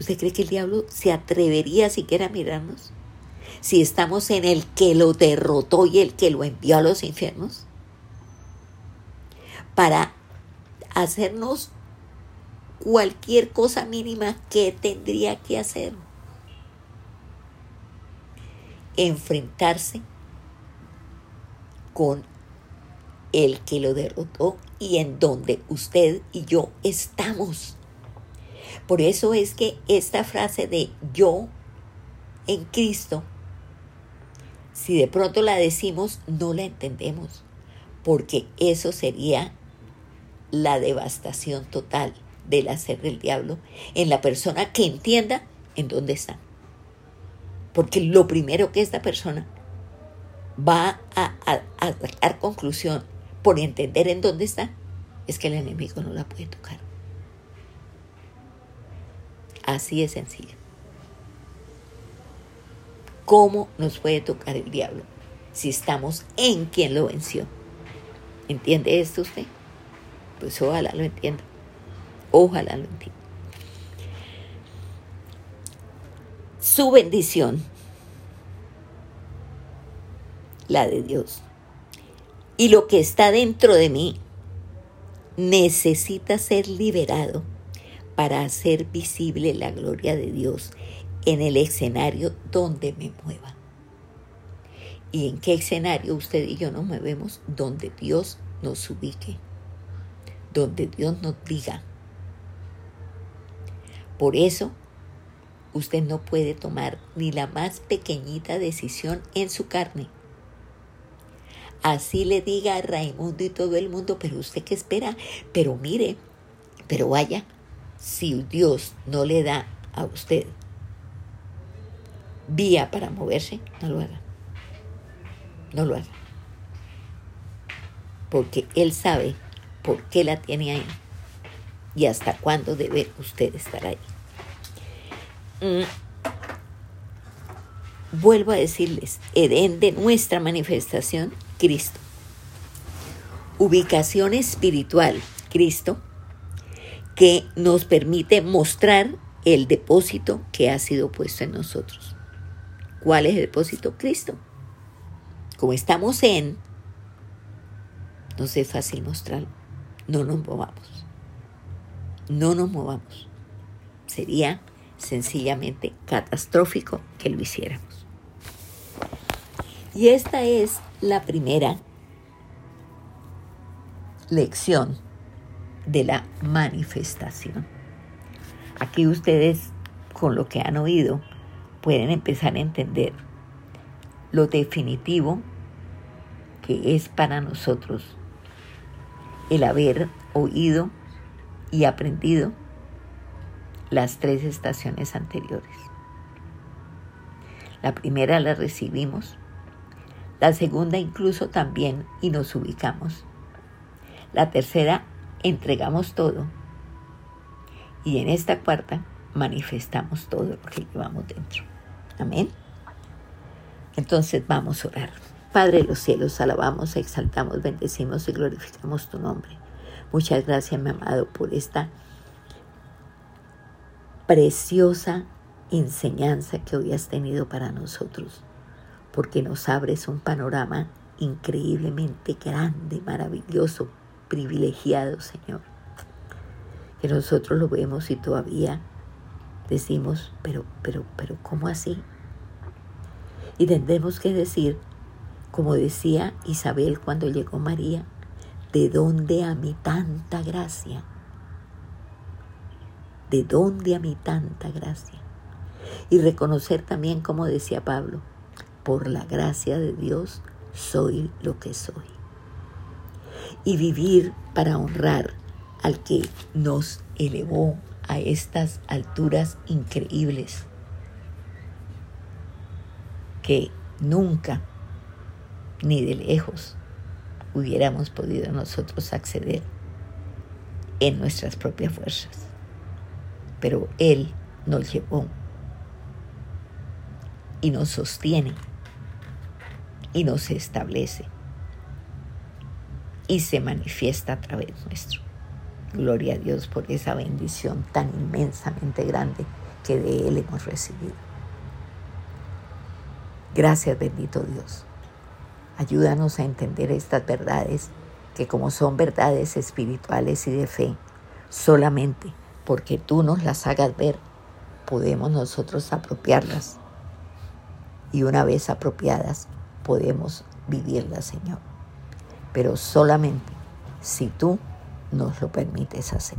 ¿Usted 0.00 0.18
cree 0.18 0.32
que 0.32 0.42
el 0.42 0.48
diablo 0.48 0.84
se 0.88 1.12
atrevería 1.12 1.88
siquiera 1.88 2.26
a 2.26 2.30
mirarnos? 2.30 2.90
Si 3.60 3.80
estamos 3.80 4.30
en 4.30 4.44
el 4.44 4.66
que 4.66 4.96
lo 4.96 5.12
derrotó 5.12 5.86
y 5.86 6.00
el 6.00 6.14
que 6.14 6.30
lo 6.30 6.42
envió 6.42 6.78
a 6.78 6.82
los 6.82 7.04
infiernos. 7.04 7.66
Para 9.76 10.12
hacernos 10.92 11.70
cualquier 12.82 13.50
cosa 13.50 13.84
mínima 13.84 14.36
que 14.50 14.72
tendría 14.72 15.36
que 15.36 15.58
hacer. 15.58 15.92
Enfrentarse 18.96 20.00
con 21.94 22.24
el 23.32 23.60
que 23.60 23.78
lo 23.78 23.94
derrotó 23.94 24.56
y 24.80 24.98
en 24.98 25.20
donde 25.20 25.62
usted 25.68 26.22
y 26.32 26.44
yo 26.44 26.70
estamos. 26.82 27.76
Por 28.88 29.00
eso 29.00 29.32
es 29.32 29.54
que 29.54 29.78
esta 29.86 30.24
frase 30.24 30.66
de 30.66 30.90
yo 31.14 31.46
en 32.48 32.64
Cristo, 32.64 33.22
si 34.72 34.98
de 34.98 35.06
pronto 35.06 35.40
la 35.40 35.54
decimos, 35.54 36.18
no 36.26 36.52
la 36.52 36.62
entendemos, 36.62 37.44
porque 38.02 38.46
eso 38.58 38.90
sería 38.90 39.52
la 40.50 40.80
devastación 40.80 41.64
total 41.64 42.12
del 42.48 42.68
hacer 42.68 43.00
del 43.00 43.18
diablo 43.18 43.58
en 43.94 44.08
la 44.08 44.20
persona 44.20 44.72
que 44.72 44.86
entienda 44.86 45.42
en 45.76 45.88
dónde 45.88 46.12
está. 46.12 46.38
Porque 47.72 48.00
lo 48.00 48.26
primero 48.26 48.72
que 48.72 48.82
esta 48.82 49.02
persona 49.02 49.46
va 50.56 51.00
a, 51.16 51.34
a, 51.46 51.92
sacar 52.00 52.38
conclusión 52.38 53.04
por 53.42 53.58
entender 53.58 54.08
en 54.08 54.20
dónde 54.20 54.44
está 54.44 54.70
es 55.26 55.38
que 55.38 55.48
el 55.48 55.54
enemigo 55.54 56.02
no 56.02 56.12
la 56.12 56.24
puede 56.24 56.46
tocar. 56.46 56.78
Así 59.64 60.02
es 60.02 60.12
sencillo. 60.12 60.56
¿Cómo 63.24 63.68
nos 63.78 63.98
puede 63.98 64.20
tocar 64.20 64.56
el 64.56 64.70
diablo 64.70 65.04
si 65.52 65.70
estamos 65.70 66.24
en 66.36 66.66
quien 66.66 66.94
lo 66.94 67.06
venció? 67.06 67.46
¿Entiende 68.48 69.00
esto 69.00 69.22
usted? 69.22 69.46
Pues 70.40 70.60
ojalá 70.60 70.92
lo 70.92 71.04
entienda. 71.04 71.44
Ojalá 72.32 72.76
lo 72.76 72.84
entienda. 72.84 73.18
Su 76.60 76.90
bendición, 76.90 77.62
la 80.68 80.86
de 80.86 81.02
Dios, 81.02 81.42
y 82.56 82.68
lo 82.68 82.86
que 82.86 83.00
está 83.00 83.30
dentro 83.30 83.74
de 83.74 83.90
mí 83.90 84.16
necesita 85.36 86.38
ser 86.38 86.68
liberado 86.68 87.42
para 88.16 88.42
hacer 88.42 88.84
visible 88.86 89.54
la 89.54 89.70
gloria 89.70 90.16
de 90.16 90.30
Dios 90.30 90.70
en 91.26 91.40
el 91.40 91.56
escenario 91.56 92.34
donde 92.50 92.92
me 92.92 93.12
mueva. 93.24 93.54
¿Y 95.10 95.28
en 95.28 95.38
qué 95.38 95.54
escenario 95.54 96.14
usted 96.14 96.46
y 96.48 96.56
yo 96.56 96.70
nos 96.70 96.86
movemos? 96.86 97.40
Donde 97.46 97.90
Dios 97.90 98.38
nos 98.62 98.88
ubique, 98.88 99.36
donde 100.54 100.86
Dios 100.86 101.20
nos 101.20 101.34
diga. 101.44 101.82
Por 104.22 104.36
eso, 104.36 104.70
usted 105.72 106.00
no 106.00 106.20
puede 106.20 106.54
tomar 106.54 106.96
ni 107.16 107.32
la 107.32 107.48
más 107.48 107.80
pequeñita 107.80 108.60
decisión 108.60 109.20
en 109.34 109.50
su 109.50 109.66
carne. 109.66 110.06
Así 111.82 112.24
le 112.24 112.40
diga 112.40 112.76
a 112.76 112.82
Raimundo 112.82 113.42
y 113.42 113.48
todo 113.48 113.74
el 113.74 113.88
mundo, 113.88 114.20
pero 114.20 114.38
usted 114.38 114.62
qué 114.62 114.74
espera, 114.74 115.16
pero 115.52 115.74
mire, 115.74 116.14
pero 116.86 117.08
vaya, 117.08 117.42
si 117.98 118.44
Dios 118.44 118.92
no 119.06 119.24
le 119.24 119.42
da 119.42 119.66
a 119.92 120.04
usted 120.04 120.46
vía 122.46 122.92
para 122.92 123.10
moverse, 123.10 123.58
no 123.80 123.88
lo 123.88 124.00
haga. 124.02 124.20
No 125.72 125.84
lo 125.84 125.96
haga. 125.96 126.06
Porque 128.30 128.68
Él 128.76 128.92
sabe 128.92 129.34
por 129.82 130.00
qué 130.04 130.22
la 130.22 130.40
tiene 130.40 130.70
ahí 130.70 130.86
y 131.96 132.06
hasta 132.06 132.36
cuándo 132.36 132.76
debe 132.76 133.10
usted 133.18 133.52
estar 133.56 133.84
ahí. 133.84 133.98
Mm. 135.62 135.84
Vuelvo 138.20 138.52
a 138.52 138.56
decirles, 138.56 139.20
Edén 139.34 139.80
de 139.80 139.92
nuestra 139.92 140.38
manifestación, 140.38 141.32
Cristo. 141.58 141.98
Ubicación 143.58 144.34
espiritual, 144.34 145.22
Cristo 145.50 145.98
que 147.14 147.46
nos 147.56 147.84
permite 147.84 148.42
mostrar 148.42 149.16
el 149.44 149.66
depósito 149.66 150.40
que 150.52 150.70
ha 150.70 150.78
sido 150.78 151.12
puesto 151.12 151.44
en 151.44 151.52
nosotros. 151.52 152.16
¿Cuál 153.00 153.26
es 153.26 153.34
el 153.34 153.42
depósito? 153.42 153.96
Cristo. 153.98 154.34
Como 155.58 155.72
estamos 155.72 156.22
en, 156.22 156.56
no 158.38 158.44
es 158.44 158.68
fácil 158.68 159.02
mostrarlo. 159.02 159.48
No 160.08 160.24
nos 160.24 160.44
movamos. 160.46 161.04
No 162.28 162.54
nos 162.54 162.70
movamos. 162.70 163.28
Sería 164.06 164.60
sencillamente 165.02 165.92
catastrófico 166.06 167.00
que 167.18 167.30
lo 167.30 167.40
hiciéramos. 167.40 168.06
Y 169.94 170.08
esta 170.08 170.42
es 170.42 170.80
la 171.00 171.22
primera 171.22 171.76
lección 174.30 174.96
de 175.86 176.04
la 176.04 176.24
manifestación. 176.40 177.66
Aquí 178.80 179.06
ustedes, 179.06 179.70
con 180.12 180.34
lo 180.34 180.48
que 180.48 180.60
han 180.60 180.76
oído, 180.76 181.20
pueden 181.82 182.10
empezar 182.10 182.56
a 182.56 182.60
entender 182.60 183.12
lo 184.30 184.46
definitivo 184.46 185.42
que 186.66 186.94
es 186.94 187.08
para 187.08 187.40
nosotros 187.40 188.16
el 189.50 189.64
haber 189.64 190.08
oído 190.32 190.88
y 191.70 191.84
aprendido 191.84 192.52
las 193.92 194.16
tres 194.16 194.42
estaciones 194.42 195.14
anteriores. 195.14 195.76
La 197.82 197.94
primera 197.94 198.40
la 198.40 198.54
recibimos, 198.54 199.36
la 200.40 200.54
segunda 200.54 200.96
incluso 200.96 201.50
también 201.50 202.06
y 202.22 202.30
nos 202.30 202.54
ubicamos. 202.54 203.24
La 204.32 204.50
tercera 204.50 205.04
entregamos 205.42 206.14
todo 206.14 206.46
y 208.02 208.18
en 208.18 208.30
esta 208.30 208.60
cuarta 208.60 209.04
manifestamos 209.34 210.26
todo 210.26 210.44
lo 210.44 210.60
que 210.62 210.86
llevamos 210.92 211.28
dentro. 211.28 211.64
Amén. 212.18 212.48
Entonces 213.96 214.42
vamos 214.46 214.84
a 214.84 214.88
orar. 214.88 215.10
Padre 215.52 215.82
de 215.82 215.84
los 215.84 215.98
cielos, 215.98 216.40
alabamos, 216.40 216.96
exaltamos, 216.96 217.60
bendecimos 217.60 218.26
y 218.26 218.32
glorificamos 218.32 219.10
tu 219.10 219.18
nombre. 219.18 219.50
Muchas 220.12 220.46
gracias, 220.46 220.80
mi 220.80 220.90
amado, 220.90 221.26
por 221.26 221.52
esta 221.52 221.90
preciosa 224.26 225.24
enseñanza 225.70 226.58
que 226.58 226.76
hoy 226.76 226.92
has 226.92 227.08
tenido 227.08 227.48
para 227.48 227.72
nosotros, 227.72 228.42
porque 229.12 229.42
nos 229.42 229.68
abres 229.68 230.06
un 230.06 230.20
panorama 230.20 230.88
increíblemente 231.18 232.36
grande, 232.42 233.00
maravilloso, 233.04 233.88
privilegiado, 234.28 235.20
Señor. 235.20 235.60
Que 237.00 237.08
nosotros 237.08 237.58
lo 237.58 237.68
vemos 237.68 238.10
y 238.10 238.16
todavía 238.16 238.80
decimos, 239.68 240.32
pero, 240.42 240.64
pero, 240.82 241.04
pero, 241.16 241.36
¿cómo 241.42 241.66
así? 241.66 242.00
Y 243.58 243.66
tendremos 243.66 244.20
que 244.20 244.32
decir, 244.32 244.78
como 245.50 245.74
decía 245.74 246.32
Isabel 246.44 247.00
cuando 247.00 247.28
llegó 247.28 247.58
María, 247.58 248.04
¿de 248.72 248.88
dónde 248.88 249.44
a 249.44 249.54
mí 249.54 249.76
tanta 249.82 250.42
gracia? 250.42 251.04
¿De 253.32 253.44
dónde 253.44 253.94
a 253.94 253.98
mí 253.98 254.14
tanta 254.22 254.70
gracia? 254.70 255.18
Y 256.10 256.20
reconocer 256.20 256.82
también, 256.82 257.22
como 257.22 257.46
decía 257.46 257.82
Pablo, 257.82 258.20
por 258.82 259.08
la 259.08 259.24
gracia 259.24 259.78
de 259.78 259.94
Dios 259.94 260.42
soy 260.74 261.30
lo 261.40 261.58
que 261.58 261.72
soy. 261.72 262.04
Y 263.64 263.78
vivir 263.78 264.34
para 264.54 264.76
honrar 264.76 265.32
al 265.82 266.02
que 266.02 266.28
nos 266.52 267.00
elevó 267.16 267.78
a 268.06 268.18
estas 268.18 268.82
alturas 268.86 269.56
increíbles 269.66 270.66
que 273.40 273.70
nunca 273.98 274.60
ni 275.82 276.04
de 276.04 276.16
lejos 276.16 276.76
hubiéramos 277.54 278.10
podido 278.10 278.52
nosotros 278.52 279.14
acceder 279.14 279.62
en 281.00 281.18
nuestras 281.18 281.56
propias 281.56 281.94
fuerzas. 281.94 282.51
Pero 283.62 283.88
Él 283.98 284.34
nos 284.66 284.92
llevó 284.92 285.26
y 287.62 287.70
nos 287.70 287.88
sostiene 287.88 288.54
y 290.12 290.24
nos 290.24 290.50
establece 290.50 291.24
y 293.28 293.40
se 293.40 293.60
manifiesta 293.60 294.34
a 294.34 294.40
través 294.40 294.84
nuestro. 294.84 295.22
Gloria 295.94 296.34
a 296.34 296.38
Dios 296.38 296.66
por 296.66 296.90
esa 296.90 297.14
bendición 297.14 297.84
tan 297.92 298.08
inmensamente 298.08 299.04
grande 299.04 299.46
que 299.86 299.96
de 299.98 300.28
Él 300.28 300.38
hemos 300.38 300.66
recibido. 300.66 301.14
Gracias 303.54 303.98
bendito 303.98 304.40
Dios. 304.40 304.84
Ayúdanos 305.78 306.38
a 306.40 306.44
entender 306.44 306.90
estas 306.90 307.24
verdades 307.24 307.90
que 308.34 308.48
como 308.48 308.70
son 308.70 308.96
verdades 308.96 309.56
espirituales 309.56 310.46
y 310.48 310.50
de 310.50 310.66
fe, 310.66 310.96
solamente 311.48 312.32
porque 312.64 312.98
tú 312.98 313.22
nos 313.22 313.42
las 313.42 313.66
hagas 313.66 313.96
ver, 313.96 314.18
podemos 314.86 315.30
nosotros 315.30 315.92
apropiarlas. 315.92 316.76
Y 318.12 318.24
una 318.24 318.44
vez 318.44 318.70
apropiadas, 318.70 319.48
podemos 319.82 320.44
vivirlas, 320.68 321.24
Señor. 321.24 321.58
Pero 322.52 322.76
solamente 322.76 323.52
si 324.00 324.26
tú 324.26 324.58
nos 325.10 325.40
lo 325.40 325.50
permites 325.50 326.12
hacer. 326.12 326.38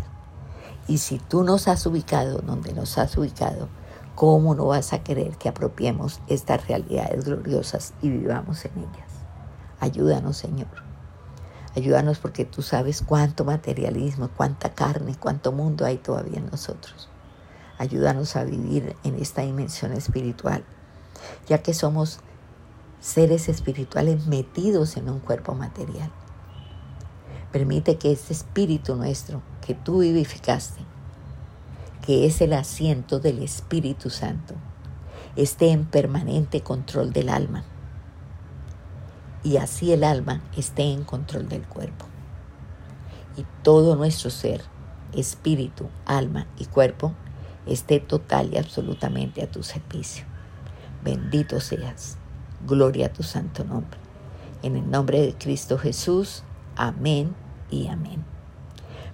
Y 0.88 0.98
si 0.98 1.18
tú 1.18 1.44
nos 1.44 1.68
has 1.68 1.86
ubicado 1.86 2.40
donde 2.40 2.74
nos 2.74 2.98
has 2.98 3.18
ubicado, 3.18 3.70
¿cómo 4.16 4.54
no 4.54 4.68
vas 4.68 4.94
a 4.94 5.04
querer 5.04 5.38
que 5.38 5.50
apropiemos 5.50 6.20
estas 6.28 6.68
realidades 6.68 7.24
gloriosas 7.24 7.94
y 8.02 8.10
vivamos 8.10 8.66
en 8.66 8.72
ellas? 8.80 9.10
Ayúdanos, 9.80 10.38
Señor. 10.38 10.83
Ayúdanos 11.76 12.20
porque 12.20 12.46
tú 12.46 12.62
sabes 12.62 13.02
cuánto 13.02 13.46
materialismo, 13.46 14.30
cuánta 14.38 14.74
carne, 14.74 15.16
cuánto 15.20 15.52
mundo 15.52 15.86
hay 15.86 15.98
todavía 15.98 16.38
en 16.38 16.46
nosotros. 16.52 17.10
Ayúdanos 17.80 18.36
a 18.36 18.44
vivir 18.44 18.96
en 19.04 19.16
esta 19.16 19.42
dimensión 19.42 19.92
espiritual, 19.94 20.64
ya 21.48 21.64
que 21.64 21.74
somos 21.74 22.20
seres 23.00 23.50
espirituales 23.50 24.28
metidos 24.28 24.98
en 24.98 25.10
un 25.10 25.20
cuerpo 25.20 25.56
material. 25.56 26.12
Permite 27.52 27.98
que 27.98 28.12
este 28.12 28.34
espíritu 28.34 28.96
nuestro 28.96 29.42
que 29.66 29.74
tú 29.74 30.00
vivificaste, 30.00 30.82
que 32.06 32.28
es 32.28 32.40
el 32.42 32.54
asiento 32.54 33.20
del 33.20 33.42
Espíritu 33.42 34.10
Santo, 34.12 34.54
esté 35.36 35.72
en 35.72 35.86
permanente 35.86 36.62
control 36.62 37.14
del 37.14 37.30
alma 37.30 37.64
y 39.44 39.58
así 39.58 39.92
el 39.92 40.04
alma 40.04 40.42
esté 40.56 40.84
en 40.84 41.04
control 41.04 41.50
del 41.50 41.64
cuerpo. 41.64 42.06
Y 43.36 43.46
todo 43.64 43.96
nuestro 43.96 44.30
ser, 44.30 44.62
espíritu, 45.14 45.90
alma 46.06 46.48
y 46.58 46.66
cuerpo, 46.66 47.14
esté 47.66 48.00
total 48.00 48.54
y 48.54 48.58
absolutamente 48.58 49.42
a 49.44 49.52
tu 49.52 49.64
servicio. 49.64 50.26
Bendito 51.04 51.60
seas. 51.60 52.18
Gloria 52.66 53.08
a 53.08 53.14
tu 53.14 53.24
santo 53.24 53.66
nombre. 53.66 54.00
En 54.62 54.78
el 54.78 54.90
nombre 54.90 55.22
de 55.22 55.34
Cristo 55.34 55.78
Jesús. 55.78 56.44
Amén 56.76 57.36
y 57.70 57.88
amén. 57.88 58.24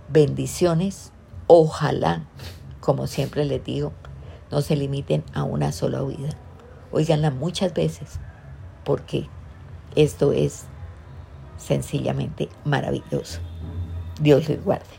Bendiciones. 0.08 1.12
Ojalá, 1.48 2.28
como 2.80 3.08
siempre 3.08 3.44
les 3.46 3.64
digo, 3.64 3.92
no 4.52 4.62
se 4.62 4.76
limiten 4.76 5.24
a 5.34 5.44
una 5.44 5.72
sola 5.72 6.04
vida. 6.04 6.30
Óiganla 6.92 7.32
muchas 7.32 7.74
veces, 7.74 8.20
porque 8.84 9.28
esto 9.96 10.32
es 10.32 10.66
sencillamente 11.58 12.50
maravilloso. 12.66 13.40
Dios 14.20 14.50
les 14.50 14.64
guarde. 14.64 14.99